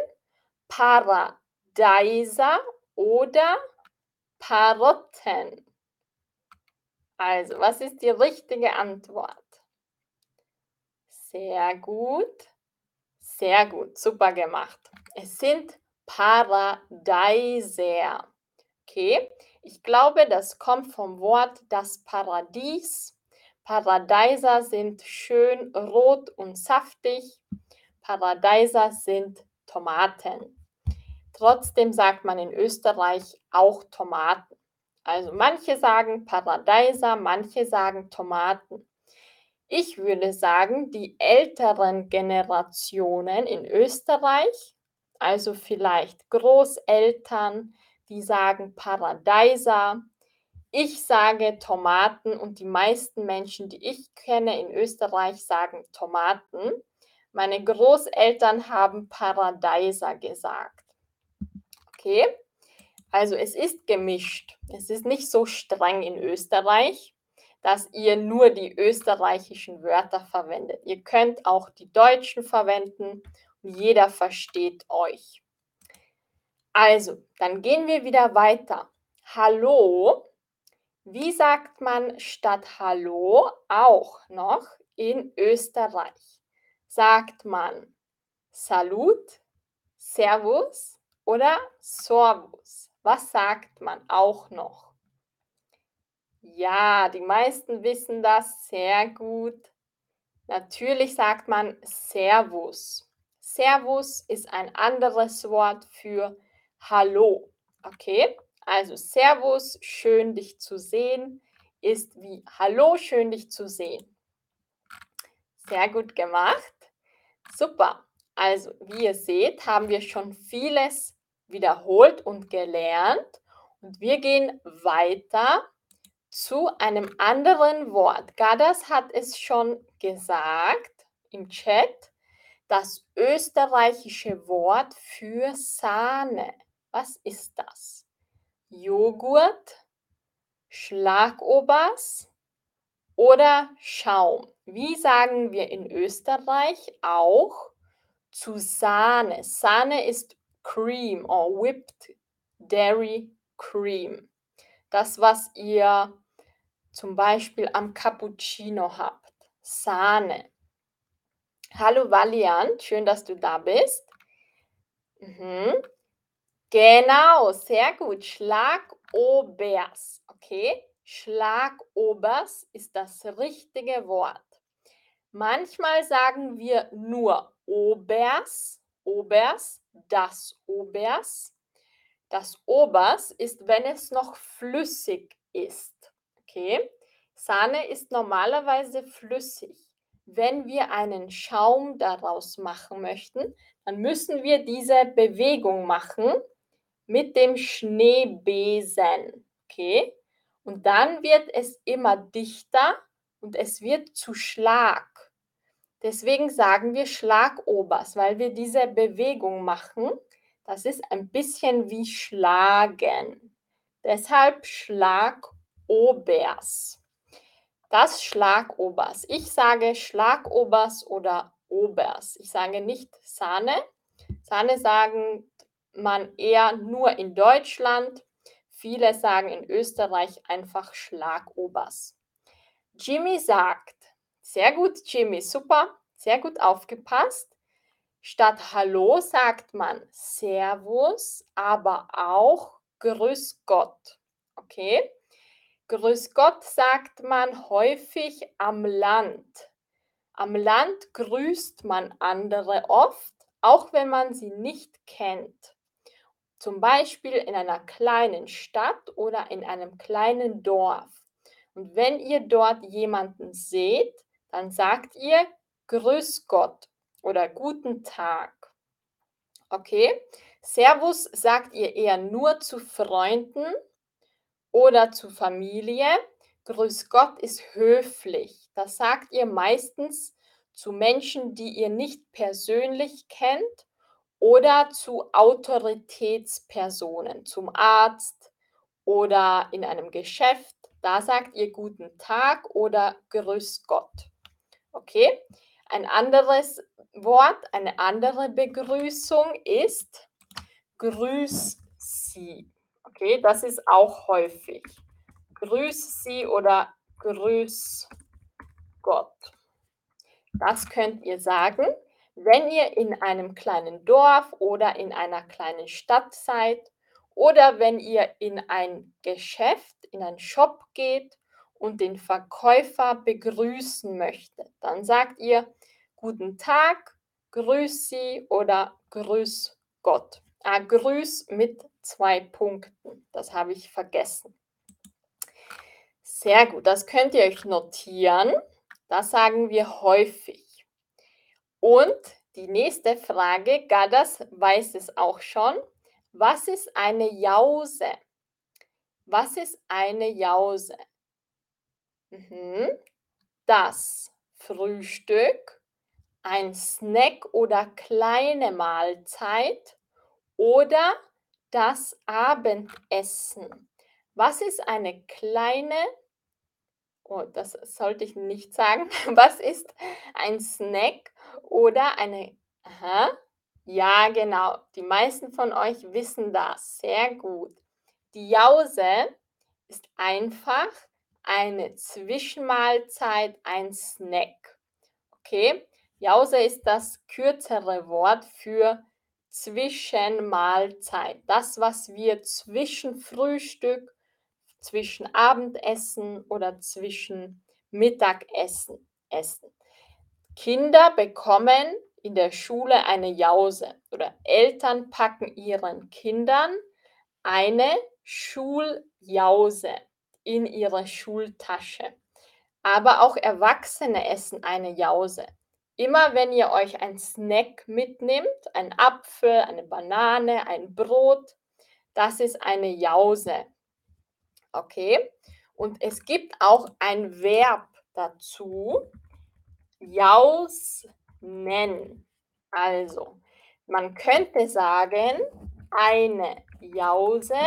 Paradeiser 0.68 2.60
oder 2.94 3.56
Karotten. 4.46 5.66
Also, 7.16 7.58
was 7.58 7.80
ist 7.80 8.00
die 8.00 8.10
richtige 8.10 8.72
Antwort? 8.74 9.42
Sehr 11.08 11.76
gut. 11.78 12.48
Sehr 13.18 13.66
gut. 13.66 13.98
Super 13.98 14.32
gemacht. 14.32 14.78
Es 15.16 15.36
sind 15.38 15.76
Paradeiser. 16.06 16.72
Okay. 18.82 19.28
Ich 19.62 19.82
glaube, 19.82 20.28
das 20.28 20.60
kommt 20.60 20.92
vom 20.94 21.18
Wort 21.18 21.64
das 21.68 22.04
Paradies. 22.04 23.18
Paradeiser 23.64 24.62
sind 24.62 25.02
schön 25.02 25.74
rot 25.74 26.30
und 26.30 26.56
saftig. 26.56 27.40
Paradeiser 28.00 28.92
sind 28.92 29.44
Tomaten. 29.66 30.65
Trotzdem 31.36 31.92
sagt 31.92 32.24
man 32.24 32.38
in 32.38 32.50
Österreich 32.50 33.38
auch 33.50 33.84
Tomaten. 33.90 34.56
Also 35.04 35.32
manche 35.32 35.76
sagen 35.78 36.24
Paradeiser, 36.24 37.14
manche 37.14 37.66
sagen 37.66 38.08
Tomaten. 38.08 38.88
Ich 39.68 39.98
würde 39.98 40.32
sagen, 40.32 40.90
die 40.90 41.14
älteren 41.18 42.08
Generationen 42.08 43.46
in 43.46 43.66
Österreich, 43.66 44.74
also 45.18 45.52
vielleicht 45.52 46.26
Großeltern, 46.30 47.74
die 48.08 48.22
sagen 48.22 48.74
Paradeiser. 48.74 50.02
Ich 50.70 51.04
sage 51.04 51.58
Tomaten 51.58 52.38
und 52.38 52.60
die 52.60 52.64
meisten 52.64 53.26
Menschen, 53.26 53.68
die 53.68 53.84
ich 53.86 54.14
kenne 54.14 54.58
in 54.58 54.74
Österreich, 54.74 55.44
sagen 55.44 55.84
Tomaten. 55.92 56.72
Meine 57.32 57.62
Großeltern 57.62 58.70
haben 58.70 59.10
Paradeiser 59.10 60.16
gesagt. 60.16 60.75
Okay, 62.06 62.24
also 63.10 63.34
es 63.34 63.56
ist 63.56 63.84
gemischt. 63.88 64.56
Es 64.68 64.90
ist 64.90 65.04
nicht 65.04 65.28
so 65.28 65.44
streng 65.44 66.04
in 66.04 66.22
Österreich, 66.22 67.16
dass 67.62 67.92
ihr 67.92 68.14
nur 68.14 68.50
die 68.50 68.78
österreichischen 68.78 69.82
Wörter 69.82 70.24
verwendet. 70.26 70.80
Ihr 70.84 71.02
könnt 71.02 71.44
auch 71.44 71.68
die 71.68 71.92
deutschen 71.92 72.44
verwenden 72.44 73.24
und 73.62 73.76
jeder 73.76 74.08
versteht 74.08 74.86
euch. 74.88 75.42
Also, 76.72 77.24
dann 77.40 77.60
gehen 77.60 77.88
wir 77.88 78.04
wieder 78.04 78.36
weiter. 78.36 78.88
Hallo. 79.24 80.30
Wie 81.02 81.32
sagt 81.32 81.80
man 81.80 82.20
statt 82.20 82.78
Hallo 82.78 83.50
auch 83.66 84.20
noch 84.28 84.64
in 84.94 85.32
Österreich? 85.36 86.40
Sagt 86.86 87.44
man 87.44 87.92
Salut, 88.52 89.40
Servus, 89.96 90.95
oder 91.26 91.58
Sorbus. 91.80 92.90
Was 93.02 93.30
sagt 93.30 93.82
man 93.82 94.00
auch 94.08 94.48
noch? 94.48 94.94
Ja, 96.40 97.10
die 97.10 97.20
meisten 97.20 97.82
wissen 97.82 98.22
das 98.22 98.68
sehr 98.68 99.08
gut. 99.10 99.60
Natürlich 100.46 101.14
sagt 101.14 101.48
man 101.48 101.76
Servus. 101.82 103.10
Servus 103.40 104.20
ist 104.22 104.48
ein 104.52 104.74
anderes 104.74 105.44
Wort 105.48 105.86
für 105.90 106.38
Hallo. 106.80 107.52
Okay? 107.82 108.36
Also 108.64 108.96
Servus, 108.96 109.78
schön 109.82 110.34
dich 110.34 110.60
zu 110.60 110.78
sehen, 110.78 111.42
ist 111.80 112.16
wie 112.20 112.44
Hallo, 112.58 112.96
schön 112.96 113.30
dich 113.30 113.50
zu 113.50 113.68
sehen. 113.68 114.16
Sehr 115.68 115.88
gut 115.88 116.14
gemacht. 116.14 116.74
Super. 117.54 118.04
Also, 118.36 118.72
wie 118.80 119.04
ihr 119.04 119.14
seht, 119.14 119.66
haben 119.66 119.88
wir 119.88 120.00
schon 120.00 120.34
vieles 120.34 121.15
wiederholt 121.48 122.24
und 122.24 122.50
gelernt. 122.50 123.42
Und 123.80 124.00
wir 124.00 124.18
gehen 124.18 124.60
weiter 124.64 125.62
zu 126.28 126.68
einem 126.78 127.14
anderen 127.18 127.92
Wort. 127.92 128.36
Gadas 128.36 128.88
hat 128.88 129.12
es 129.12 129.38
schon 129.38 129.84
gesagt 130.00 131.06
im 131.30 131.48
Chat. 131.48 132.12
Das 132.68 133.04
österreichische 133.14 134.46
Wort 134.48 134.94
für 134.94 135.54
Sahne. 135.54 136.52
Was 136.90 137.16
ist 137.22 137.52
das? 137.56 138.06
Joghurt, 138.68 139.86
Schlagobers 140.68 142.30
oder 143.14 143.70
Schaum. 143.80 144.46
Wie 144.64 144.96
sagen 144.96 145.52
wir 145.52 145.70
in 145.70 145.90
Österreich 145.90 146.92
auch 147.02 147.70
zu 148.30 148.58
Sahne? 148.58 149.44
Sahne 149.44 150.06
ist 150.06 150.36
Cream 150.66 151.24
or 151.28 151.62
Whipped 151.62 152.10
Dairy 152.58 153.30
Cream. 153.56 154.28
Das, 154.90 155.18
was 155.20 155.48
ihr 155.54 156.12
zum 156.90 157.14
Beispiel 157.14 157.70
am 157.72 157.94
Cappuccino 157.94 158.98
habt. 158.98 159.32
Sahne. 159.62 160.50
Hallo 161.72 162.10
Valiant, 162.10 162.82
schön, 162.82 163.06
dass 163.06 163.22
du 163.24 163.36
da 163.36 163.58
bist. 163.58 164.08
Mhm. 165.20 165.82
Genau, 166.70 167.52
sehr 167.52 167.92
gut. 167.92 168.24
Schlagobers. 168.24 170.22
Okay, 170.26 170.82
Schlagobers 171.04 172.66
ist 172.72 172.94
das 172.96 173.24
richtige 173.38 174.08
Wort. 174.08 174.42
Manchmal 175.30 176.02
sagen 176.02 176.58
wir 176.58 176.90
nur 176.92 177.54
Obers, 177.66 178.80
Obers, 179.04 179.80
das 180.08 180.58
Obers. 180.66 181.54
Das 182.28 182.60
Obers 182.66 183.30
ist, 183.30 183.66
wenn 183.66 183.84
es 183.84 184.10
noch 184.10 184.36
flüssig 184.36 185.36
ist. 185.52 185.94
Okay? 186.42 186.90
Sahne 187.34 187.88
ist 187.88 188.10
normalerweise 188.10 189.04
flüssig. 189.04 189.76
Wenn 190.24 190.66
wir 190.66 190.90
einen 190.90 191.30
Schaum 191.30 191.98
daraus 191.98 192.58
machen 192.58 193.00
möchten, 193.00 193.54
dann 193.84 193.98
müssen 193.98 194.42
wir 194.42 194.64
diese 194.64 195.04
Bewegung 195.14 195.86
machen 195.86 196.32
mit 197.06 197.36
dem 197.36 197.56
Schneebesen. 197.56 199.46
Okay? 199.64 200.12
Und 200.64 200.84
dann 200.84 201.22
wird 201.22 201.54
es 201.54 201.80
immer 201.84 202.16
dichter 202.16 202.98
und 203.40 203.54
es 203.54 203.80
wird 203.80 204.16
zu 204.16 204.34
Schlag. 204.34 205.06
Deswegen 206.06 206.48
sagen 206.50 206.94
wir 206.94 207.04
Schlagobers, 207.04 208.14
weil 208.14 208.38
wir 208.38 208.50
diese 208.50 208.86
Bewegung 208.86 209.64
machen. 209.64 210.12
Das 210.62 210.84
ist 210.84 211.02
ein 211.10 211.28
bisschen 211.30 211.90
wie 211.90 212.06
Schlagen. 212.06 213.56
Deshalb 214.04 214.64
Schlagobers. 214.66 215.42
Das 217.90 218.22
Schlagobers. 218.22 219.26
Ich 219.28 219.50
sage 219.50 219.96
Schlagobers 219.96 221.04
oder 221.08 221.52
Obers. 221.66 222.36
Ich 222.36 222.52
sage 222.52 222.80
nicht 222.80 223.12
Sahne. 223.24 223.74
Sahne 224.42 224.78
sagen 224.78 225.50
man 225.92 226.32
eher 226.36 226.76
nur 226.76 227.18
in 227.18 227.34
Deutschland. 227.34 228.24
Viele 228.70 229.12
sagen 229.12 229.48
in 229.48 229.68
Österreich 229.68 230.40
einfach 230.48 230.94
Schlagobers. 230.94 232.16
Jimmy 232.94 233.40
sagt, 233.40 233.95
sehr 234.46 234.72
gut, 234.72 235.00
Jimmy, 235.04 235.40
super, 235.40 235.98
sehr 236.14 236.38
gut 236.38 236.60
aufgepasst. 236.60 237.54
Statt 238.20 238.72
Hallo 238.72 239.20
sagt 239.20 239.74
man 239.74 240.06
Servus, 240.10 241.44
aber 241.56 242.08
auch 242.12 242.78
Grüß 243.00 243.62
Gott. 243.66 244.18
Okay? 244.54 245.10
Grüß 245.88 246.32
Gott 246.32 246.62
sagt 246.62 247.22
man 247.24 247.68
häufig 247.68 248.48
am 248.58 248.84
Land. 248.84 249.68
Am 250.32 250.54
Land 250.54 251.12
grüßt 251.12 251.84
man 251.84 252.14
andere 252.20 252.84
oft, 252.88 253.34
auch 253.60 253.92
wenn 253.92 254.08
man 254.08 254.32
sie 254.32 254.50
nicht 254.50 255.06
kennt. 255.06 255.76
Zum 256.58 256.80
Beispiel 256.80 257.32
in 257.32 257.54
einer 257.54 257.80
kleinen 257.80 258.46
Stadt 258.46 259.10
oder 259.16 259.50
in 259.50 259.64
einem 259.64 259.98
kleinen 259.98 260.62
Dorf. 260.62 261.10
Und 261.74 261.94
wenn 261.96 262.20
ihr 262.20 262.40
dort 262.40 262.84
jemanden 262.84 263.52
seht, 263.52 264.14
dann 264.50 264.70
sagt 264.70 265.16
ihr 265.16 265.46
Grüß 265.88 266.46
Gott 266.46 266.88
oder 267.22 267.48
Guten 267.48 268.04
Tag. 268.04 268.52
Okay? 269.68 270.20
Servus 270.62 271.24
sagt 271.32 271.74
ihr 271.74 271.94
eher 271.94 272.16
nur 272.16 272.60
zu 272.60 272.78
Freunden 272.78 273.66
oder 274.72 275.12
zu 275.12 275.28
Familie. 275.30 276.06
Grüß 276.64 277.08
Gott 277.08 277.40
ist 277.40 277.62
höflich. 277.74 278.68
Das 278.74 278.96
sagt 278.96 279.32
ihr 279.32 279.46
meistens 279.46 280.36
zu 280.72 280.90
Menschen, 280.92 281.54
die 281.54 281.70
ihr 281.70 281.88
nicht 281.88 282.32
persönlich 282.32 283.28
kennt 283.28 283.86
oder 284.38 284.90
zu 284.90 285.32
Autoritätspersonen, 285.32 287.46
zum 287.46 287.70
Arzt 287.72 288.52
oder 289.04 289.68
in 289.72 289.84
einem 289.84 290.10
Geschäft. 290.10 290.74
Da 291.00 291.22
sagt 291.22 291.54
ihr 291.54 291.70
guten 291.70 292.18
Tag 292.18 292.68
oder 292.74 293.14
Grüß 293.30 293.86
Gott. 293.86 294.10
Okay? 294.96 295.38
Ein 295.90 296.06
anderes 296.06 296.82
Wort, 297.12 297.58
eine 297.72 297.98
andere 297.98 298.48
Begrüßung 298.48 299.54
ist 299.64 300.26
Grüß 300.98 301.78
Sie. 301.98 302.70
Okay, 303.04 303.40
das 303.42 303.62
ist 303.62 303.86
auch 303.86 304.26
häufig. 304.26 304.82
Grüß 305.56 306.22
Sie 306.22 306.46
oder 306.46 306.92
Grüß 307.18 308.08
Gott. 309.02 309.52
Das 310.54 310.88
könnt 310.88 311.22
ihr 311.24 311.38
sagen, 311.40 311.86
wenn 312.34 312.68
ihr 312.70 312.96
in 312.96 313.20
einem 313.20 313.54
kleinen 313.54 314.04
Dorf 314.06 314.50
oder 314.58 314.96
in 314.96 315.12
einer 315.12 315.42
kleinen 315.42 315.88
Stadt 315.88 316.34
seid 316.34 316.90
oder 317.34 317.78
wenn 317.78 318.00
ihr 318.00 318.34
in 318.38 318.58
ein 318.70 319.12
Geschäft, 319.22 319.96
in 320.10 320.22
einen 320.22 320.38
Shop 320.38 320.80
geht 320.94 321.36
und 321.78 322.00
den 322.00 322.16
Verkäufer 322.16 323.14
begrüßen 323.16 324.16
möchtet. 324.16 324.70
Dann 324.80 325.04
sagt 325.04 325.40
ihr 325.40 325.72
Guten 326.16 326.56
Tag, 326.58 327.14
Grüß 327.50 328.08
Sie 328.08 328.46
oder 328.48 328.98
Grüß 329.10 329.78
Gott. 330.02 330.42
Ah, 330.60 330.78
Grüß 330.78 331.46
mit 331.50 331.84
zwei 332.02 332.40
Punkten. 332.40 333.26
Das 333.32 333.52
habe 333.52 333.72
ich 333.72 333.90
vergessen. 333.90 334.54
Sehr 336.22 336.66
gut, 336.66 336.86
das 336.86 337.06
könnt 337.06 337.34
ihr 337.34 337.44
euch 337.44 337.64
notieren. 337.64 338.54
Das 339.08 339.30
sagen 339.30 339.70
wir 339.70 340.00
häufig. 340.02 340.86
Und 341.80 342.16
die 342.56 342.68
nächste 342.68 343.16
Frage, 343.16 343.86
Gadas 343.86 344.46
weiß 344.50 344.94
es 344.94 345.16
auch 345.16 345.40
schon. 345.40 345.76
Was 346.32 346.68
ist 346.68 346.94
eine 346.96 347.32
Jause? 347.32 348.10
Was 349.26 349.56
ist 349.56 349.78
eine 349.88 350.28
Jause? 350.28 350.96
Mhm. 352.36 352.90
Das 353.66 354.32
Frühstück, 354.54 355.80
ein 356.42 356.74
Snack 356.74 357.46
oder 357.52 357.86
kleine 357.96 358.72
Mahlzeit 358.72 359.96
oder 360.56 361.14
das 361.70 362.20
Abendessen. 362.26 363.88
Was 364.34 364.60
ist 364.60 364.86
eine 364.86 365.22
kleine, 365.22 365.96
oh, 367.24 367.42
das 367.42 367.72
sollte 367.82 368.24
ich 368.24 368.36
nicht 368.36 368.74
sagen, 368.74 369.08
was 369.36 369.58
ist 369.60 369.92
ein 370.34 370.60
Snack 370.60 371.32
oder 371.62 372.18
eine, 372.18 372.56
aha, 372.82 373.30
ja 373.84 374.28
genau, 374.28 374.78
die 374.94 375.02
meisten 375.02 375.52
von 375.52 375.72
euch 375.72 376.12
wissen 376.12 376.52
das, 376.52 376.98
sehr 376.98 377.34
gut. 377.34 377.76
Die 378.34 378.50
Jause 378.50 379.34
ist 379.88 380.08
einfach 380.16 380.88
eine 381.46 381.94
Zwischenmahlzeit, 381.94 383.58
ein 383.62 383.94
Snack. 383.94 384.78
Okay? 385.38 385.86
Jause 386.18 386.58
ist 386.58 386.82
das 386.82 387.24
kürzere 387.28 388.08
Wort 388.08 388.44
für 388.44 389.02
Zwischenmahlzeit. 389.48 391.42
Das, 391.46 391.78
was 391.78 392.08
wir 392.12 392.42
zwischen 392.42 393.16
Frühstück, 393.16 394.14
zwischen 394.80 395.34
Abendessen 395.34 396.42
oder 396.48 396.80
zwischen 396.80 397.64
Mittagessen 397.90 399.08
essen. 399.30 399.72
Kinder 400.54 401.12
bekommen 401.14 401.94
in 402.22 402.34
der 402.34 402.50
Schule 402.50 403.06
eine 403.06 403.30
Jause 403.30 403.94
oder 404.10 404.34
Eltern 404.44 405.10
packen 405.10 405.54
ihren 405.56 406.10
Kindern 406.10 406.74
eine 407.42 407.90
Schuljause 408.24 409.94
in 410.46 410.66
ihre 410.66 411.06
Schultasche. 411.06 412.14
aber 412.82 413.22
auch 413.22 413.36
Erwachsene 413.36 414.28
essen 414.28 414.62
eine 414.62 414.90
Jause. 414.90 415.44
Immer 415.96 416.34
wenn 416.34 416.52
ihr 416.52 416.70
euch 416.70 417.02
ein 417.02 417.18
Snack 417.18 417.82
mitnimmt, 417.88 418.46
ein 418.74 418.94
Apfel, 418.96 419.62
eine 419.62 419.82
Banane, 419.82 420.68
ein 420.68 420.94
Brot, 420.94 421.56
das 422.14 422.38
ist 422.38 422.62
eine 422.62 422.86
Jause. 422.86 423.66
Okay? 424.70 425.30
Und 425.74 426.00
es 426.00 426.24
gibt 426.24 426.54
auch 426.60 426.88
ein 427.00 427.42
Verb 427.42 427.88
dazu. 428.14 429.10
Jausnen. 429.98 431.04
Also, 432.70 433.40
man 433.86 434.14
könnte 434.14 434.68
sagen, 434.68 435.40
eine 435.90 436.62
Jause, 436.80 437.58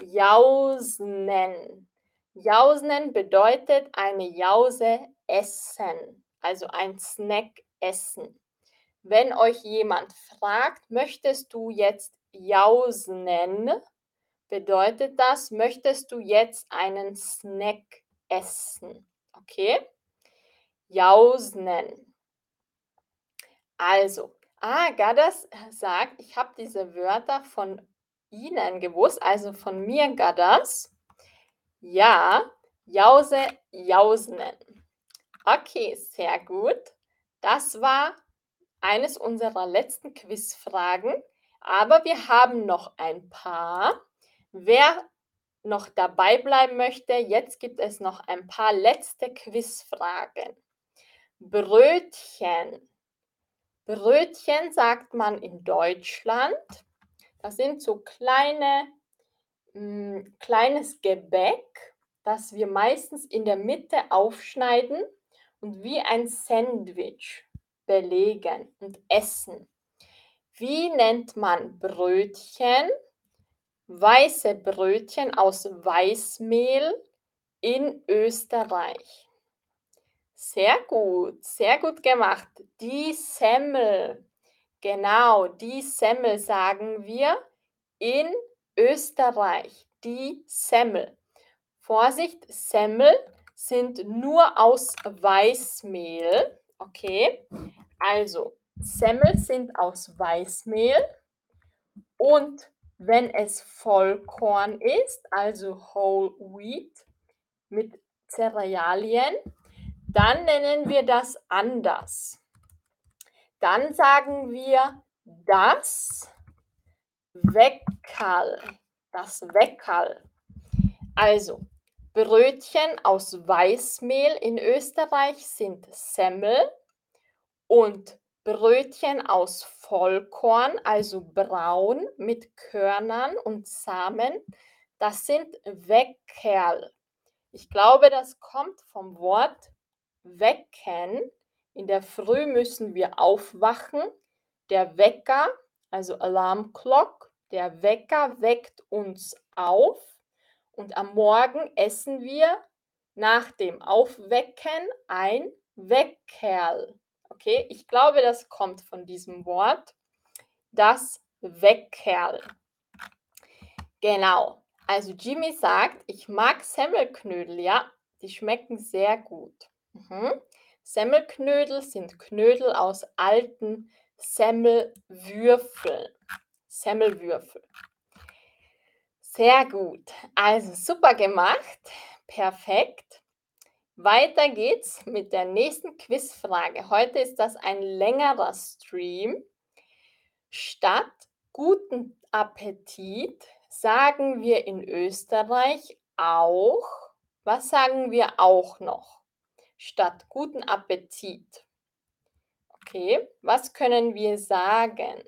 jausnen. 0.00 1.88
Jausnen 2.34 3.12
bedeutet 3.12 3.88
eine 3.92 4.28
Jause 4.28 5.00
essen, 5.26 6.24
also 6.40 6.66
ein 6.68 6.98
Snack 6.98 7.62
essen. 7.80 8.38
Wenn 9.02 9.32
euch 9.32 9.62
jemand 9.62 10.12
fragt, 10.12 10.90
möchtest 10.90 11.54
du 11.54 11.70
jetzt 11.70 12.12
jausnen, 12.32 13.70
bedeutet 14.48 15.18
das, 15.18 15.50
möchtest 15.50 16.12
du 16.12 16.18
jetzt 16.18 16.66
einen 16.70 17.16
Snack 17.16 18.02
essen. 18.28 19.08
Okay? 19.32 19.80
Jausnen. 20.88 22.14
Also, 23.76 24.34
ah, 24.60 24.90
Gadas 24.90 25.48
sagt, 25.70 26.20
ich 26.20 26.36
habe 26.36 26.54
diese 26.56 26.94
Wörter 26.94 27.44
von 27.44 27.80
Ihnen 28.30 28.80
gewusst, 28.80 29.22
also 29.22 29.52
von 29.52 29.86
mir, 29.86 30.14
Gadas. 30.14 30.92
Ja, 31.80 32.50
Jause, 32.84 33.38
Jausnen. 33.70 34.56
Okay, 35.44 35.94
sehr 35.94 36.38
gut. 36.40 36.80
Das 37.40 37.80
war 37.80 38.14
eines 38.80 39.16
unserer 39.16 39.66
letzten 39.66 40.14
Quizfragen, 40.14 41.22
aber 41.60 42.04
wir 42.04 42.28
haben 42.28 42.66
noch 42.66 42.96
ein 42.96 43.28
paar. 43.28 44.00
Wer 44.52 45.08
noch 45.62 45.88
dabei 45.88 46.38
bleiben 46.38 46.76
möchte, 46.76 47.14
jetzt 47.14 47.60
gibt 47.60 47.80
es 47.80 48.00
noch 48.00 48.20
ein 48.26 48.46
paar 48.46 48.72
letzte 48.72 49.32
Quizfragen. 49.32 50.56
Brötchen. 51.38 52.88
Brötchen 53.84 54.72
sagt 54.72 55.14
man 55.14 55.42
in 55.42 55.62
Deutschland. 55.64 56.56
Das 57.46 57.54
sind 57.54 57.80
so 57.80 57.98
kleine, 57.98 58.88
mh, 59.72 59.80
hm, 59.80 60.36
kleines 60.40 61.00
Gebäck, 61.00 61.94
das 62.24 62.52
wir 62.52 62.66
meistens 62.66 63.24
in 63.24 63.44
der 63.44 63.54
Mitte 63.54 63.98
aufschneiden 64.10 65.04
und 65.60 65.80
wie 65.84 66.00
ein 66.00 66.26
Sandwich 66.26 67.44
belegen 67.86 68.74
und 68.80 68.98
essen. 69.08 69.68
Wie 70.54 70.88
nennt 70.88 71.36
man 71.36 71.78
Brötchen? 71.78 72.90
Weiße 73.86 74.56
Brötchen 74.56 75.32
aus 75.38 75.66
Weißmehl 75.66 77.00
in 77.60 78.02
Österreich. 78.08 79.28
Sehr 80.34 80.80
gut, 80.88 81.44
sehr 81.44 81.78
gut 81.78 82.02
gemacht. 82.02 82.48
Die 82.80 83.12
Semmel. 83.12 84.25
Genau, 84.88 85.48
die 85.48 85.82
Semmel 85.82 86.38
sagen 86.38 87.04
wir 87.04 87.42
in 87.98 88.32
Österreich. 88.78 89.88
Die 90.04 90.44
Semmel. 90.46 91.18
Vorsicht, 91.80 92.46
Semmel 92.46 93.12
sind 93.56 94.06
nur 94.06 94.56
aus 94.56 94.94
Weißmehl. 95.02 96.60
Okay, 96.78 97.48
also 97.98 98.56
Semmel 98.76 99.36
sind 99.36 99.76
aus 99.76 100.16
Weißmehl 100.16 101.04
und 102.16 102.70
wenn 102.98 103.34
es 103.34 103.62
Vollkorn 103.62 104.80
ist, 104.80 105.26
also 105.32 105.80
Whole 105.94 106.30
Wheat 106.38 107.04
mit 107.70 108.00
Cerealien, 108.28 109.34
dann 110.06 110.44
nennen 110.44 110.88
wir 110.88 111.02
das 111.02 111.36
anders. 111.48 112.40
Dann 113.66 113.94
sagen 113.94 114.52
wir 114.52 115.02
das 115.26 116.32
Weckerl. 117.32 118.78
Das 119.10 119.42
Weckerl. 119.42 120.22
Also, 121.16 121.62
Brötchen 122.12 123.00
aus 123.02 123.44
Weißmehl 123.48 124.36
in 124.40 124.56
Österreich 124.56 125.44
sind 125.48 125.84
Semmel 125.92 126.56
und 127.66 128.16
Brötchen 128.44 129.26
aus 129.26 129.64
Vollkorn, 129.64 130.78
also 130.84 131.20
braun 131.20 132.06
mit 132.18 132.56
Körnern 132.56 133.36
und 133.36 133.66
Samen, 133.66 134.44
das 135.00 135.26
sind 135.26 135.52
Weckerl. 135.64 136.92
Ich 137.50 137.68
glaube, 137.68 138.10
das 138.10 138.38
kommt 138.38 138.80
vom 138.92 139.18
Wort 139.18 139.72
wecken. 140.22 141.20
In 141.76 141.86
der 141.86 142.02
Früh 142.02 142.46
müssen 142.46 142.94
wir 142.94 143.18
aufwachen. 143.18 144.00
Der 144.70 144.96
Wecker, 144.96 145.46
also 145.90 146.18
Alarm 146.18 146.72
Clock, 146.72 147.30
der 147.50 147.82
Wecker 147.82 148.40
weckt 148.40 148.82
uns 148.88 149.36
auf 149.54 149.98
und 150.72 150.96
am 150.96 151.14
Morgen 151.14 151.70
essen 151.76 152.22
wir 152.22 152.48
nach 153.14 153.50
dem 153.52 153.82
Aufwecken 153.82 154.88
ein 155.06 155.52
Weckerl. 155.74 156.98
Okay, 157.24 157.66
ich 157.68 157.86
glaube, 157.86 158.22
das 158.22 158.48
kommt 158.48 158.80
von 158.80 159.04
diesem 159.04 159.44
Wort. 159.44 159.94
Das 160.72 161.22
Weckerl. 161.42 162.40
Genau. 164.00 164.64
Also 164.86 165.12
Jimmy 165.12 165.52
sagt, 165.52 166.02
ich 166.06 166.26
mag 166.26 166.64
Semmelknödel. 166.64 167.60
Ja, 167.60 167.92
die 168.22 168.30
schmecken 168.30 168.78
sehr 168.78 169.18
gut. 169.18 169.68
Mhm. 169.92 170.40
Semmelknödel 170.88 171.82
sind 171.82 172.16
Knödel 172.16 172.72
aus 172.72 173.04
alten 173.16 173.90
Semmelwürfeln. 174.18 176.08
Semmelwürfel. 176.68 177.60
Sehr 179.20 179.64
gut. 179.64 180.12
Also 180.36 180.74
super 180.74 181.14
gemacht. 181.16 181.80
Perfekt. 182.28 183.20
Weiter 183.96 184.48
geht's 184.50 185.04
mit 185.06 185.32
der 185.32 185.44
nächsten 185.46 185.96
Quizfrage. 185.96 186.88
Heute 186.88 187.18
ist 187.18 187.34
das 187.34 187.56
ein 187.56 187.82
längerer 187.82 188.54
Stream. 188.54 189.42
Statt 190.50 191.10
guten 191.52 192.16
Appetit 192.30 193.44
sagen 193.68 194.40
wir 194.40 194.68
in 194.68 194.88
Österreich 194.88 195.98
auch, 196.16 197.10
was 197.42 197.70
sagen 197.70 198.12
wir 198.12 198.34
auch 198.38 198.78
noch? 198.78 199.25
Statt 199.78 200.26
guten 200.28 200.62
Appetit. 200.62 201.64
Okay, 202.68 203.28
was 203.42 203.72
können 203.72 204.14
wir 204.14 204.38
sagen? 204.38 205.22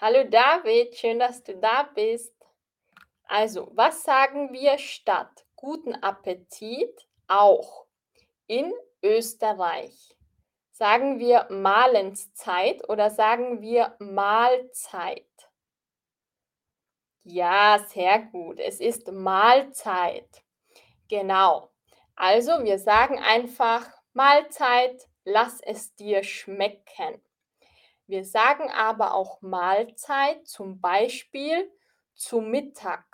Hallo 0.00 0.24
David, 0.24 0.96
schön, 0.96 1.18
dass 1.18 1.42
du 1.42 1.56
da 1.56 1.82
bist. 1.82 2.34
Also, 3.24 3.70
was 3.74 4.02
sagen 4.02 4.52
wir 4.52 4.78
statt 4.78 5.44
guten 5.56 5.94
Appetit 5.94 7.06
auch 7.28 7.86
in 8.46 8.72
Österreich. 9.02 10.16
Sagen 10.70 11.18
wir 11.18 11.46
Mahlenszeit 11.50 12.88
oder 12.88 13.10
sagen 13.10 13.60
wir 13.60 13.94
Mahlzeit? 13.98 15.26
Ja, 17.22 17.78
sehr 17.88 18.20
gut. 18.20 18.58
Es 18.58 18.80
ist 18.80 19.12
Mahlzeit. 19.12 20.42
Genau. 21.08 21.69
Also 22.22 22.64
wir 22.64 22.78
sagen 22.78 23.18
einfach 23.18 23.90
Mahlzeit, 24.12 25.08
lass 25.24 25.62
es 25.62 25.94
dir 25.94 26.22
schmecken. 26.22 27.22
Wir 28.06 28.26
sagen 28.26 28.68
aber 28.70 29.14
auch 29.14 29.40
Mahlzeit 29.40 30.46
zum 30.46 30.82
Beispiel 30.82 31.72
zu 32.14 32.42
Mittag. 32.42 33.06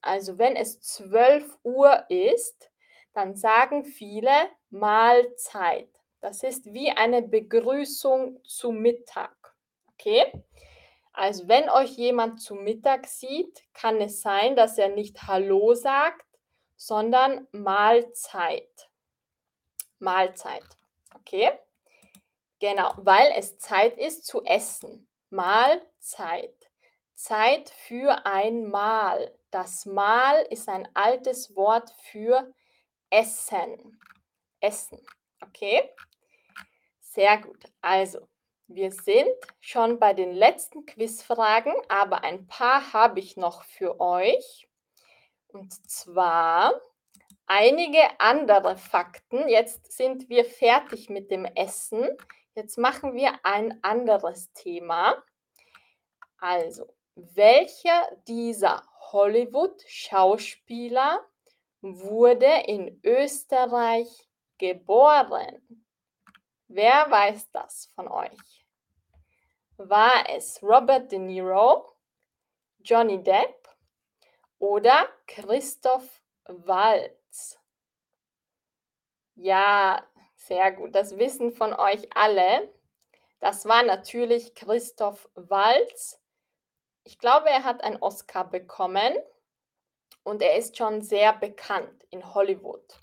Also 0.00 0.38
wenn 0.38 0.56
es 0.56 0.80
12 0.80 1.58
Uhr 1.62 2.06
ist, 2.08 2.70
dann 3.12 3.36
sagen 3.36 3.84
viele 3.84 4.32
Mahlzeit. 4.70 5.90
Das 6.22 6.42
ist 6.42 6.64
wie 6.72 6.90
eine 6.90 7.20
Begrüßung 7.20 8.42
zu 8.44 8.72
Mittag. 8.72 9.54
Okay? 9.92 10.24
Also 11.12 11.48
wenn 11.48 11.68
euch 11.68 11.98
jemand 11.98 12.40
zu 12.40 12.54
Mittag 12.54 13.08
sieht, 13.08 13.62
kann 13.74 14.00
es 14.00 14.22
sein, 14.22 14.56
dass 14.56 14.78
er 14.78 14.88
nicht 14.88 15.26
Hallo 15.26 15.74
sagt, 15.74 16.24
sondern 16.76 17.46
Mahlzeit. 17.52 18.90
Mahlzeit. 19.98 20.64
Okay? 21.14 21.52
Genau, 22.60 22.92
weil 22.96 23.32
es 23.36 23.58
Zeit 23.58 23.98
ist 23.98 24.26
zu 24.26 24.44
essen. 24.44 25.08
Mahlzeit. 25.30 26.70
Zeit 27.14 27.70
für 27.70 28.26
ein 28.26 28.68
Mahl. 28.68 29.36
Das 29.50 29.86
Mahl 29.86 30.42
ist 30.50 30.68
ein 30.68 30.88
altes 30.94 31.54
Wort 31.54 31.90
für 32.10 32.52
Essen. 33.10 34.00
Essen. 34.60 35.00
Okay? 35.40 35.90
Sehr 37.00 37.38
gut. 37.38 37.64
Also, 37.80 38.28
wir 38.66 38.90
sind 38.90 39.28
schon 39.60 39.98
bei 39.98 40.14
den 40.14 40.32
letzten 40.32 40.86
Quizfragen, 40.86 41.74
aber 41.88 42.24
ein 42.24 42.46
paar 42.46 42.92
habe 42.92 43.20
ich 43.20 43.36
noch 43.36 43.62
für 43.62 44.00
euch. 44.00 44.68
Und 45.54 45.72
zwar 45.88 46.74
einige 47.46 48.02
andere 48.18 48.76
Fakten. 48.76 49.48
Jetzt 49.48 49.92
sind 49.92 50.28
wir 50.28 50.44
fertig 50.44 51.08
mit 51.08 51.30
dem 51.30 51.44
Essen. 51.44 52.08
Jetzt 52.56 52.76
machen 52.76 53.14
wir 53.14 53.38
ein 53.44 53.78
anderes 53.84 54.52
Thema. 54.52 55.22
Also, 56.38 56.92
welcher 57.14 58.10
dieser 58.26 58.82
Hollywood-Schauspieler 59.12 61.24
wurde 61.82 62.64
in 62.66 62.98
Österreich 63.04 64.08
geboren? 64.58 65.84
Wer 66.66 67.08
weiß 67.08 67.52
das 67.52 67.92
von 67.94 68.08
euch? 68.08 68.66
War 69.76 70.28
es 70.30 70.60
Robert 70.64 71.12
De 71.12 71.20
Niro, 71.20 71.92
Johnny 72.80 73.22
Depp 73.22 73.63
oder 74.64 75.06
Christoph 75.26 76.22
Waltz? 76.46 77.60
Ja, 79.34 80.02
sehr 80.36 80.72
gut. 80.72 80.94
Das 80.94 81.18
wissen 81.18 81.52
von 81.52 81.74
euch 81.74 82.08
alle. 82.16 82.72
Das 83.40 83.66
war 83.66 83.82
natürlich 83.82 84.54
Christoph 84.54 85.28
Waltz. 85.34 86.18
Ich 87.02 87.18
glaube, 87.18 87.50
er 87.50 87.64
hat 87.64 87.84
einen 87.84 88.00
Oscar 88.00 88.48
bekommen 88.48 89.14
und 90.22 90.40
er 90.40 90.56
ist 90.56 90.78
schon 90.78 91.02
sehr 91.02 91.34
bekannt 91.34 92.02
in 92.08 92.32
Hollywood. 92.32 92.98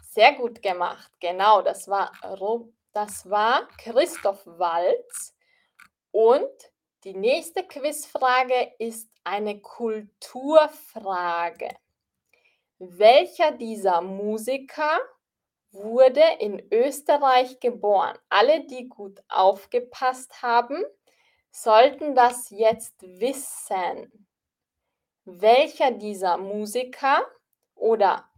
Sehr 0.00 0.32
gut 0.32 0.62
gemacht. 0.62 1.12
Genau, 1.20 1.60
das 1.60 1.88
war, 1.88 2.10
das 2.92 3.28
war 3.28 3.68
Christoph 3.76 4.46
Waltz. 4.46 5.34
Und 6.10 6.72
die 7.06 7.14
nächste 7.14 7.62
Quizfrage 7.62 8.74
ist 8.80 9.08
eine 9.22 9.60
Kulturfrage. 9.60 11.68
Welcher 12.80 13.52
dieser 13.52 14.00
Musiker 14.00 14.98
wurde 15.70 16.24
in 16.40 16.60
Österreich 16.72 17.60
geboren. 17.60 18.18
Alle, 18.28 18.66
die 18.66 18.88
gut 18.88 19.22
aufgepasst 19.28 20.42
haben, 20.42 20.82
sollten 21.52 22.16
das 22.16 22.50
jetzt 22.50 23.00
wissen. 23.02 24.26
Welcher 25.24 25.92
dieser 25.92 26.38
Musiker 26.38 27.24
oder 27.76 28.28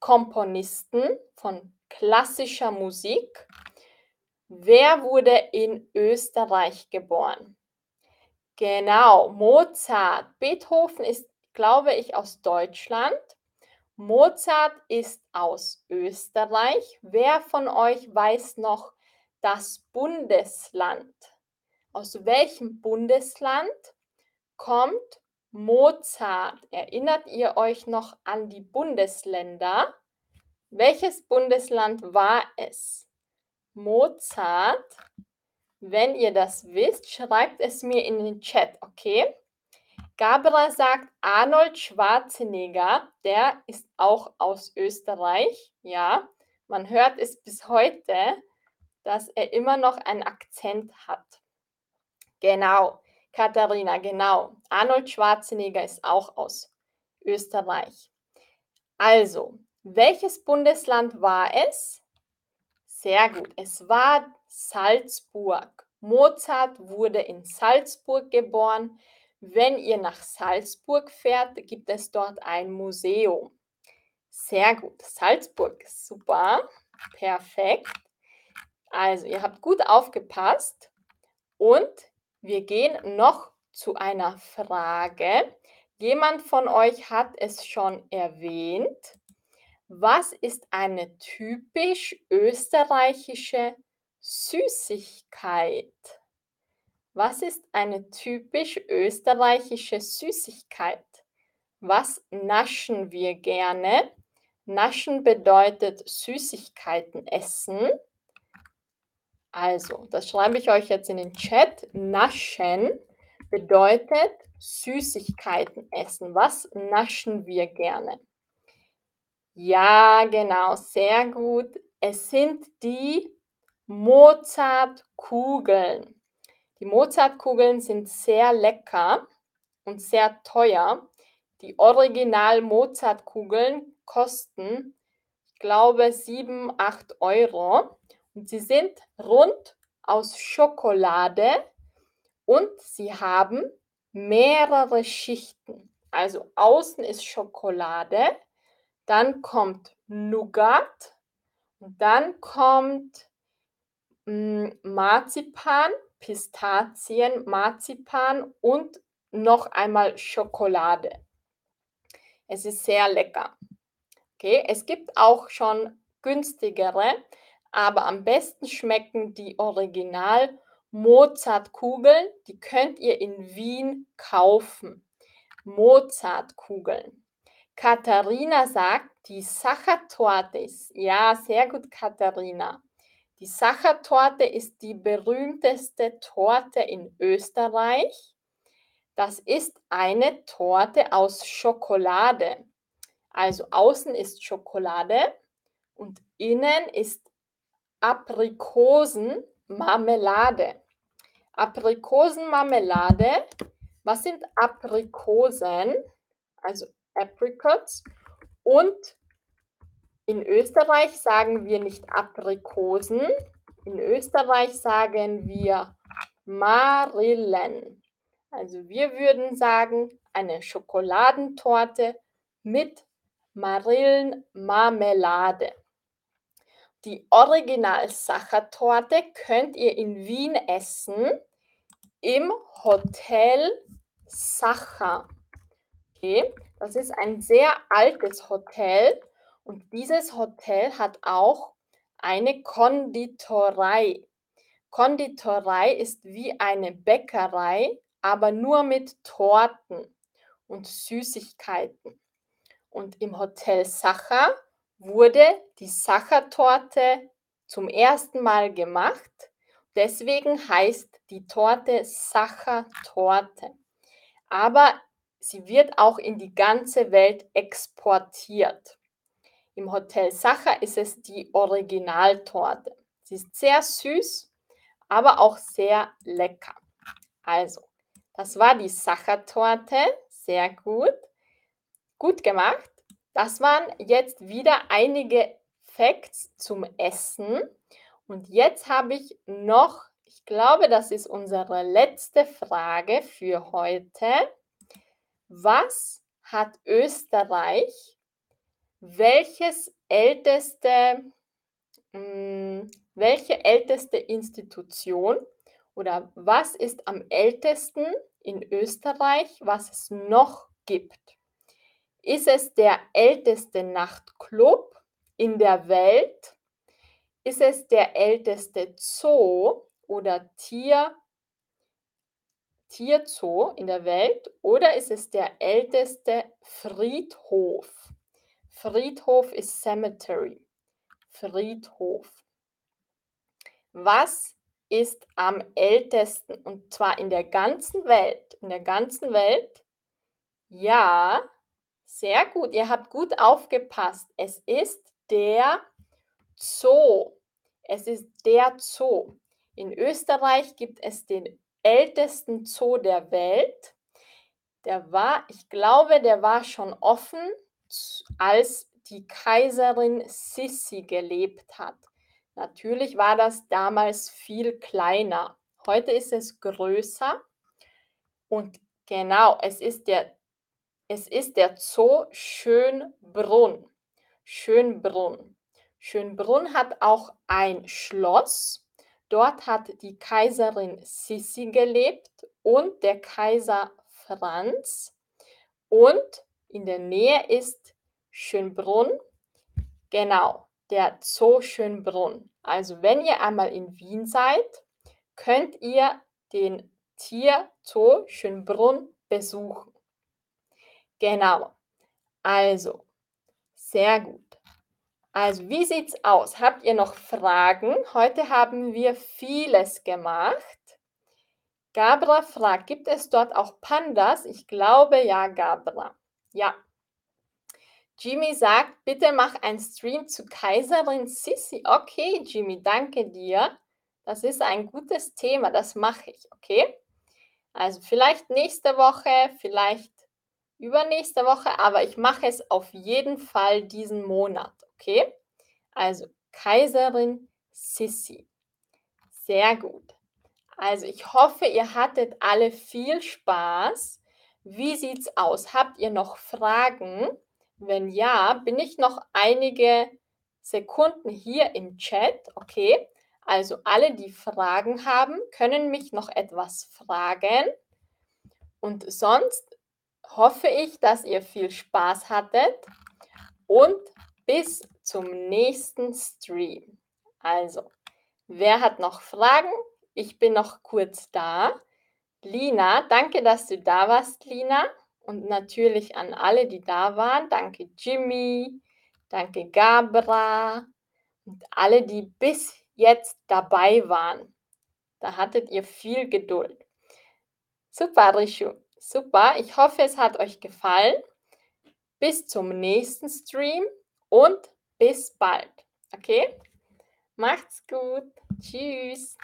Komponisten 0.00 1.20
von 1.36 1.72
klassischer 1.88 2.72
Musik, 2.72 3.46
wer 4.48 5.04
wurde 5.04 5.50
in 5.52 5.88
Österreich 5.94 6.90
geboren? 6.90 7.54
Genau, 8.58 9.28
Mozart. 9.28 10.36
Beethoven 10.40 11.04
ist, 11.04 11.30
glaube 11.52 11.94
ich, 11.94 12.16
aus 12.16 12.42
Deutschland. 12.42 13.16
Mozart 13.94 14.74
ist 14.88 15.22
aus 15.30 15.84
Österreich. 15.88 16.98
Wer 17.02 17.40
von 17.40 17.68
euch 17.68 18.12
weiß 18.12 18.56
noch 18.56 18.92
das 19.42 19.86
Bundesland? 19.92 21.14
Aus 21.92 22.24
welchem 22.24 22.80
Bundesland 22.80 23.70
kommt 24.56 25.20
Mozart? 25.52 26.58
Erinnert 26.72 27.28
ihr 27.28 27.56
euch 27.56 27.86
noch 27.86 28.16
an 28.24 28.48
die 28.48 28.62
Bundesländer? 28.62 29.94
Welches 30.70 31.22
Bundesland 31.22 32.02
war 32.12 32.42
es? 32.56 33.06
Mozart. 33.74 34.96
Wenn 35.80 36.16
ihr 36.16 36.32
das 36.32 36.66
wisst, 36.66 37.10
schreibt 37.10 37.60
es 37.60 37.82
mir 37.82 38.04
in 38.04 38.18
den 38.24 38.40
Chat, 38.40 38.76
okay? 38.80 39.34
Gabra 40.16 40.72
sagt 40.72 41.08
Arnold 41.20 41.78
Schwarzenegger, 41.78 43.08
der 43.22 43.62
ist 43.66 43.88
auch 43.96 44.32
aus 44.38 44.72
Österreich. 44.76 45.72
Ja, 45.82 46.28
man 46.66 46.90
hört 46.90 47.18
es 47.18 47.40
bis 47.40 47.68
heute, 47.68 48.14
dass 49.04 49.28
er 49.28 49.52
immer 49.52 49.76
noch 49.76 49.96
einen 49.98 50.24
Akzent 50.24 50.92
hat. 51.06 51.24
Genau, 52.40 53.00
Katharina, 53.32 53.98
genau. 53.98 54.56
Arnold 54.68 55.08
Schwarzenegger 55.08 55.84
ist 55.84 56.02
auch 56.02 56.36
aus 56.36 56.72
Österreich. 57.24 58.10
Also, 58.96 59.56
welches 59.84 60.44
Bundesland 60.44 61.20
war 61.20 61.54
es? 61.54 62.02
Sehr 62.86 63.28
gut, 63.28 63.52
es 63.54 63.88
war 63.88 64.26
Salzburg. 64.58 65.86
Mozart 66.00 66.80
wurde 66.80 67.20
in 67.20 67.44
Salzburg 67.44 68.28
geboren. 68.32 68.98
Wenn 69.40 69.78
ihr 69.78 69.98
nach 69.98 70.20
Salzburg 70.20 71.12
fährt, 71.12 71.54
gibt 71.68 71.88
es 71.88 72.10
dort 72.10 72.42
ein 72.42 72.72
Museum. 72.72 73.56
Sehr 74.28 74.74
gut. 74.74 75.00
Salzburg, 75.00 75.80
super. 75.86 76.68
Perfekt. 77.12 77.92
Also, 78.90 79.26
ihr 79.26 79.42
habt 79.42 79.60
gut 79.60 79.80
aufgepasst 79.86 80.90
und 81.56 81.88
wir 82.40 82.62
gehen 82.62 83.16
noch 83.16 83.52
zu 83.70 83.94
einer 83.94 84.38
Frage. 84.38 85.54
Jemand 85.98 86.42
von 86.42 86.66
euch 86.66 87.10
hat 87.10 87.32
es 87.36 87.64
schon 87.64 88.04
erwähnt. 88.10 89.18
Was 89.86 90.32
ist 90.32 90.66
eine 90.70 91.16
typisch 91.18 92.16
österreichische 92.28 93.76
Süßigkeit? 94.30 95.90
Was 97.14 97.40
ist 97.40 97.64
eine 97.72 98.10
typisch 98.10 98.76
österreichische 98.76 100.02
Süßigkeit? 100.02 101.02
Was 101.80 102.22
naschen 102.30 103.10
wir 103.10 103.36
gerne? 103.36 104.12
Naschen 104.66 105.24
bedeutet 105.24 106.06
Süßigkeiten 106.06 107.26
essen. 107.28 107.90
Also, 109.50 110.06
das 110.10 110.28
schreibe 110.28 110.58
ich 110.58 110.70
euch 110.70 110.90
jetzt 110.90 111.08
in 111.08 111.16
den 111.16 111.32
Chat. 111.32 111.88
Naschen 111.94 113.00
bedeutet 113.48 114.32
Süßigkeiten 114.58 115.90
essen. 115.90 116.34
Was 116.34 116.68
naschen 116.74 117.46
wir 117.46 117.66
gerne? 117.66 118.20
Ja, 119.54 120.26
genau, 120.26 120.76
sehr 120.76 121.28
gut. 121.28 121.74
Es 121.98 122.28
sind 122.28 122.66
die 122.82 123.37
Mozartkugeln. 123.88 126.14
Die 126.78 126.84
Mozartkugeln 126.84 127.80
sind 127.80 128.08
sehr 128.08 128.52
lecker 128.52 129.26
und 129.84 130.00
sehr 130.00 130.40
teuer. 130.44 131.08
Die 131.62 131.76
Original 131.78 132.60
Mozartkugeln 132.60 133.96
kosten, 134.04 134.94
ich 135.46 135.58
glaube, 135.58 136.12
7, 136.12 136.72
8 136.76 137.20
Euro. 137.20 137.98
Und 138.34 138.48
sie 138.48 138.60
sind 138.60 138.96
rund 139.18 139.76
aus 140.02 140.38
Schokolade 140.38 141.48
und 142.44 142.70
sie 142.80 143.12
haben 143.12 143.64
mehrere 144.12 145.02
Schichten. 145.02 145.92
Also 146.10 146.50
außen 146.54 147.02
ist 147.04 147.24
Schokolade, 147.24 148.36
dann 149.06 149.42
kommt 149.42 149.96
Nougat 150.06 151.18
dann 151.80 152.40
kommt 152.40 153.27
mm, 154.28 154.70
Marzipan 154.82 155.90
Pistazien, 156.20 157.44
Marzipan 157.44 158.52
und 158.60 159.00
noch 159.30 159.66
einmal 159.66 160.16
Schokolade. 160.18 161.10
Es 162.46 162.64
ist 162.64 162.84
sehr 162.84 163.08
lecker. 163.12 163.56
Okay, 164.34 164.64
es 164.66 164.86
gibt 164.86 165.16
auch 165.16 165.48
schon 165.50 165.98
günstigere, 166.22 167.14
aber 167.70 168.06
am 168.06 168.24
besten 168.24 168.66
schmecken 168.66 169.34
die 169.34 169.58
Original 169.58 170.58
Mozartkugeln. 170.90 172.28
Die 172.46 172.58
könnt 172.58 172.98
ihr 172.98 173.20
in 173.20 173.54
Wien 173.54 174.06
kaufen. 174.16 175.04
Mozartkugeln. 175.64 177.24
Katharina 177.76 178.66
sagt, 178.66 179.10
die 179.26 179.42
Sachertorte 179.42 180.58
ist. 180.58 180.90
Ja, 180.94 181.36
sehr 181.46 181.68
gut, 181.68 181.90
Katharina. 181.90 182.82
Die 183.40 183.46
Sachertorte 183.46 184.44
ist 184.44 184.82
die 184.82 184.94
berühmteste 184.94 186.18
Torte 186.18 186.80
in 186.80 187.14
Österreich. 187.20 188.34
Das 189.14 189.38
ist 189.38 189.80
eine 189.88 190.44
Torte 190.44 191.12
aus 191.12 191.46
Schokolade. 191.46 192.64
Also 193.30 193.66
außen 193.70 194.16
ist 194.16 194.42
Schokolade 194.42 195.32
und 195.94 196.20
innen 196.36 196.88
ist 196.92 197.30
Aprikosenmarmelade. 198.00 200.82
Aprikosenmarmelade. 201.52 203.46
Was 204.02 204.24
sind 204.24 204.42
Aprikosen? 204.56 205.94
Also 206.56 206.86
Apricots 207.14 208.02
und 208.64 209.16
In 210.28 210.46
Österreich 210.46 211.18
sagen 211.18 211.64
wir 211.64 211.80
nicht 211.80 212.12
Aprikosen. 212.12 213.26
In 213.86 213.98
Österreich 213.98 214.74
sagen 214.74 215.48
wir 215.48 215.96
Marillen. 216.44 218.02
Also 218.50 218.86
wir 218.90 219.14
würden 219.14 219.56
sagen 219.56 220.20
eine 220.34 220.60
Schokoladentorte 220.60 222.20
mit 222.62 223.06
Marillenmarmelade. 223.54 225.72
Die 227.06 227.26
Original-Sachertorte 227.30 229.24
könnt 229.46 229.76
ihr 229.76 229.96
in 229.96 230.26
Wien 230.26 230.56
essen 230.56 231.40
im 232.20 232.52
Hotel 232.84 233.72
Sacher. 234.26 235.26
Okay, 236.14 236.52
das 236.78 236.96
ist 236.96 237.12
ein 237.12 237.40
sehr 237.40 237.74
altes 237.88 238.50
Hotel 238.50 239.18
und 239.68 239.92
dieses 239.92 240.34
Hotel 240.34 240.92
hat 240.96 241.18
auch 241.20 241.74
eine 242.16 242.62
Konditorei. 242.62 244.24
Konditorei 244.88 245.92
ist 245.92 246.24
wie 246.24 246.58
eine 246.58 246.92
Bäckerei, 246.92 248.00
aber 248.22 248.50
nur 248.50 248.82
mit 248.82 249.22
Torten 249.24 250.16
und 250.68 250.86
Süßigkeiten. 250.86 252.18
Und 252.88 253.20
im 253.20 253.38
Hotel 253.38 253.84
Sacher 253.84 254.56
wurde 254.96 255.44
die 255.78 255.88
Sachertorte 255.88 257.30
zum 257.66 257.90
ersten 257.90 258.42
Mal 258.42 258.72
gemacht. 258.72 259.52
Deswegen 259.94 260.66
heißt 260.66 261.20
die 261.28 261.46
Torte 261.46 262.06
Sachertorte. 262.06 263.74
Aber 264.48 264.98
sie 265.40 265.66
wird 265.66 265.98
auch 265.98 266.16
in 266.16 266.38
die 266.38 266.54
ganze 266.54 267.10
Welt 267.10 267.46
exportiert. 267.52 268.97
Im 269.78 269.92
Hotel 269.92 270.32
Sacher 270.32 270.82
ist 270.82 270.98
es 270.98 271.22
die 271.22 271.50
Originaltorte. 271.52 272.96
Sie 273.22 273.36
ist 273.36 273.54
sehr 273.54 273.80
süß, 273.80 274.52
aber 275.08 275.38
auch 275.38 275.56
sehr 275.56 276.10
lecker. 276.24 276.74
Also, 277.44 277.82
das 278.34 278.58
war 278.58 278.74
die 278.74 278.88
Sachertorte. 278.88 279.96
Sehr 280.30 280.70
gut. 280.70 281.14
Gut 282.18 282.42
gemacht. 282.42 282.90
Das 283.34 283.60
waren 283.60 283.84
jetzt 283.98 284.48
wieder 284.48 284.90
einige 284.90 285.56
Facts 285.84 286.50
zum 286.56 286.84
Essen. 286.96 287.62
Und 288.26 288.48
jetzt 288.48 288.88
habe 288.88 289.14
ich 289.14 289.38
noch, 289.46 290.06
ich 290.24 290.44
glaube, 290.44 290.88
das 290.88 291.12
ist 291.12 291.28
unsere 291.28 291.84
letzte 291.84 292.44
Frage 292.44 293.22
für 293.22 293.70
heute. 293.70 294.26
Was 295.46 296.20
hat 296.42 296.80
Österreich? 296.84 298.17
Welches 299.00 299.94
älteste, 300.08 301.22
mh, 302.12 302.18
hm, 302.18 302.90
welche 303.14 303.64
älteste 303.64 304.16
Institution 304.16 305.38
oder 305.94 306.32
was 306.34 306.74
ist 306.74 307.06
am 307.06 307.24
ältesten 307.28 308.06
in 308.40 308.62
Österreich, 308.72 309.48
was 309.60 309.90
es 309.90 310.10
noch 310.10 310.68
gibt? 310.86 311.38
Ist 312.22 312.48
es 312.48 312.74
der 312.74 312.98
älteste 313.12 313.84
Nachtclub 313.84 314.94
in 315.36 315.58
der 315.58 315.88
Welt? 315.88 316.56
Ist 317.44 317.60
es 317.60 317.86
der 317.86 318.16
älteste 318.16 318.94
Zoo 318.96 319.82
oder 320.08 320.50
Tier, 320.56 321.14
Tierzoo 322.88 323.74
in 323.76 323.86
der 323.86 324.04
Welt? 324.04 324.50
Oder 324.60 324.96
ist 324.96 325.10
es 325.12 325.30
der 325.30 325.52
älteste 325.60 326.44
Friedhof? 326.62 328.08
Friedhof 328.80 329.52
ist 329.52 329.82
Cemetery. 329.82 330.64
Friedhof. 331.30 332.30
Was 333.92 334.54
ist 334.88 335.26
am 335.34 335.64
ältesten 335.74 336.54
und 336.62 336.94
zwar 336.94 337.18
in 337.18 337.28
der 337.28 337.42
ganzen 337.42 338.04
Welt? 338.04 338.54
In 338.60 338.68
der 338.68 338.78
ganzen 338.78 339.32
Welt? 339.32 339.84
Ja, 340.68 341.42
sehr 342.04 342.46
gut. 342.46 342.72
Ihr 342.72 342.88
habt 342.88 343.10
gut 343.10 343.36
aufgepasst. 343.40 344.30
Es 344.36 344.62
ist 344.64 345.12
der 345.28 345.80
Zoo. 346.54 347.32
Es 347.82 348.06
ist 348.06 348.28
der 348.44 348.76
Zoo. 348.78 349.34
In 349.74 349.92
Österreich 349.92 350.76
gibt 350.76 351.02
es 351.02 351.26
den 351.26 351.58
ältesten 351.82 352.64
Zoo 352.64 352.98
der 352.98 353.28
Welt. 353.32 353.96
Der 354.84 355.10
war, 355.10 355.44
ich 355.48 355.68
glaube, 355.68 356.22
der 356.22 356.42
war 356.42 356.62
schon 356.62 356.92
offen, 357.00 357.40
als 358.38 358.88
die 359.10 359.26
Kaiserin 359.26 360.24
Sissi 360.28 361.02
gelebt 361.02 361.78
hat. 361.78 361.96
Natürlich 362.54 363.16
war 363.16 363.36
das 363.36 363.66
damals 363.68 364.28
viel 364.30 364.78
kleiner. 364.78 365.56
Heute 365.86 366.12
ist 366.12 366.32
es 366.32 366.60
größer. 366.60 367.40
Und 368.48 368.80
genau, 369.06 369.58
es 369.62 369.80
ist 369.80 370.08
der, 370.08 370.36
es 371.06 371.28
ist 371.28 371.56
der 371.56 371.76
Zoo 371.76 372.26
Schönbrunn. 372.30 373.88
Schönbrunn. 374.44 375.56
Schönbrunn 375.98 376.74
hat 376.74 377.00
auch 377.00 377.32
ein 377.46 377.86
Schloss. 377.88 378.84
Dort 379.28 379.66
hat 379.66 380.02
die 380.02 380.18
Kaiserin 380.18 381.00
Sissi 381.04 381.66
gelebt 381.66 382.46
und 382.62 383.02
der 383.02 383.20
Kaiser 383.20 383.92
Franz. 384.06 385.14
Und 385.88 386.44
in 386.68 386.86
der 386.86 386.98
Nähe 386.98 387.46
ist 387.48 387.94
Schönbrunn. 388.30 389.10
Genau, 390.10 390.68
der 390.90 391.18
Zoo 391.20 391.60
Schönbrunn. 391.60 392.50
Also 392.62 393.02
wenn 393.02 393.24
ihr 393.24 393.40
einmal 393.40 393.72
in 393.72 393.98
Wien 393.98 394.26
seid, 394.26 394.84
könnt 395.36 395.80
ihr 395.80 396.20
den 396.52 396.90
Tierzoo 397.16 398.24
Schönbrunn 398.26 399.08
besuchen. 399.28 399.92
Genau. 401.18 401.74
Also, 402.42 403.04
sehr 403.74 404.20
gut. 404.20 404.58
Also, 405.32 405.68
wie 405.68 405.84
sieht's 405.84 406.14
aus? 406.24 406.58
Habt 406.58 406.84
ihr 406.84 406.94
noch 406.94 407.14
Fragen? 407.14 407.94
Heute 408.14 408.48
haben 408.48 408.92
wir 408.92 409.14
vieles 409.14 410.02
gemacht. 410.04 410.56
Gabra 411.92 412.42
fragt, 412.42 412.86
gibt 412.86 413.08
es 413.08 413.28
dort 413.28 413.54
auch 413.54 413.80
Pandas? 413.80 414.44
Ich 414.44 414.66
glaube 414.66 415.22
ja, 415.22 415.48
Gabra. 415.48 416.17
Ja, 416.52 416.74
Jimmy 418.20 418.52
sagt, 418.52 419.04
bitte 419.04 419.32
mach 419.32 419.54
einen 419.62 419.78
Stream 419.78 420.26
zu 420.26 420.44
Kaiserin 420.44 421.28
Sissi. 421.28 421.82
Okay, 421.84 422.42
Jimmy, 422.44 422.82
danke 422.82 423.30
dir. 423.30 423.78
Das 424.24 424.42
ist 424.42 424.60
ein 424.60 424.86
gutes 424.86 425.34
Thema, 425.36 425.70
das 425.70 425.94
mache 425.94 426.30
ich, 426.30 426.48
okay? 426.50 426.98
Also 427.72 428.00
vielleicht 428.00 428.50
nächste 428.50 428.96
Woche, 428.96 429.30
vielleicht 429.60 430.12
übernächste 430.78 431.44
Woche, 431.44 431.78
aber 431.78 432.02
ich 432.02 432.16
mache 432.16 432.46
es 432.46 432.68
auf 432.72 432.92
jeden 432.92 433.38
Fall 433.38 433.84
diesen 433.84 434.24
Monat, 434.24 434.74
okay? 434.94 435.32
Also 435.92 436.26
Kaiserin 436.50 437.48
Sissi. 437.70 438.48
Sehr 439.46 439.76
gut. 439.76 440.16
Also 440.76 441.06
ich 441.06 441.32
hoffe, 441.32 441.66
ihr 441.66 441.94
hattet 441.94 442.34
alle 442.40 442.72
viel 442.72 443.22
Spaß. 443.22 444.17
Wie 444.70 444.96
sieht's 444.96 445.34
aus? 445.34 445.72
Habt 445.72 445.98
ihr 445.98 446.10
noch 446.10 446.36
Fragen? 446.36 447.26
Wenn 447.78 448.08
ja, 448.08 448.60
bin 448.66 448.78
ich 448.78 448.98
noch 448.98 449.18
einige 449.32 450.10
Sekunden 450.60 451.30
hier 451.30 451.74
im 451.74 451.96
Chat. 451.96 452.38
Okay, 452.54 453.08
also 453.46 453.78
alle, 453.84 454.12
die 454.12 454.30
Fragen 454.30 455.06
haben, 455.06 455.40
können 455.56 455.88
mich 455.90 456.12
noch 456.12 456.28
etwas 456.28 456.84
fragen. 456.92 457.64
Und 458.80 459.10
sonst 459.10 459.78
hoffe 460.28 460.68
ich, 460.68 461.00
dass 461.00 461.24
ihr 461.24 461.40
viel 461.40 461.70
Spaß 461.70 462.28
hattet 462.28 462.76
und 463.66 463.96
bis 464.44 464.86
zum 465.02 465.48
nächsten 465.48 466.12
Stream. 466.12 466.98
Also, 467.38 467.90
wer 468.48 468.82
hat 468.82 468.98
noch 468.98 469.22
Fragen? 469.22 469.72
Ich 470.12 470.38
bin 470.38 470.52
noch 470.52 470.82
kurz 470.82 471.30
da. 471.30 471.80
Lina, 472.42 473.02
danke, 473.08 473.42
dass 473.42 473.66
du 473.66 473.78
da 473.78 474.08
warst, 474.08 474.44
Lina. 474.44 474.86
Und 475.20 475.48
natürlich 475.48 476.16
an 476.16 476.32
alle, 476.32 476.66
die 476.66 476.80
da 476.80 477.16
waren. 477.16 477.50
Danke 477.50 477.90
Jimmy, 477.96 478.80
danke 479.28 479.68
Gabra 479.70 480.86
und 481.44 481.64
alle, 481.70 482.02
die 482.02 482.22
bis 482.38 482.74
jetzt 482.94 483.38
dabei 483.46 484.08
waren. 484.08 484.54
Da 485.20 485.36
hattet 485.36 485.70
ihr 485.70 485.84
viel 485.84 486.28
Geduld. 486.28 486.86
Super, 487.90 488.36
Rishu. 488.36 488.72
Super. 488.98 489.56
Ich 489.58 489.76
hoffe, 489.76 490.02
es 490.02 490.16
hat 490.16 490.38
euch 490.38 490.60
gefallen. 490.60 491.16
Bis 492.18 492.46
zum 492.46 492.68
nächsten 492.68 493.28
Stream 493.28 493.84
und 494.28 494.58
bis 494.98 495.34
bald. 495.38 495.72
Okay? 496.12 496.56
Macht's 497.36 497.84
gut. 497.86 498.32
Tschüss. 498.60 499.36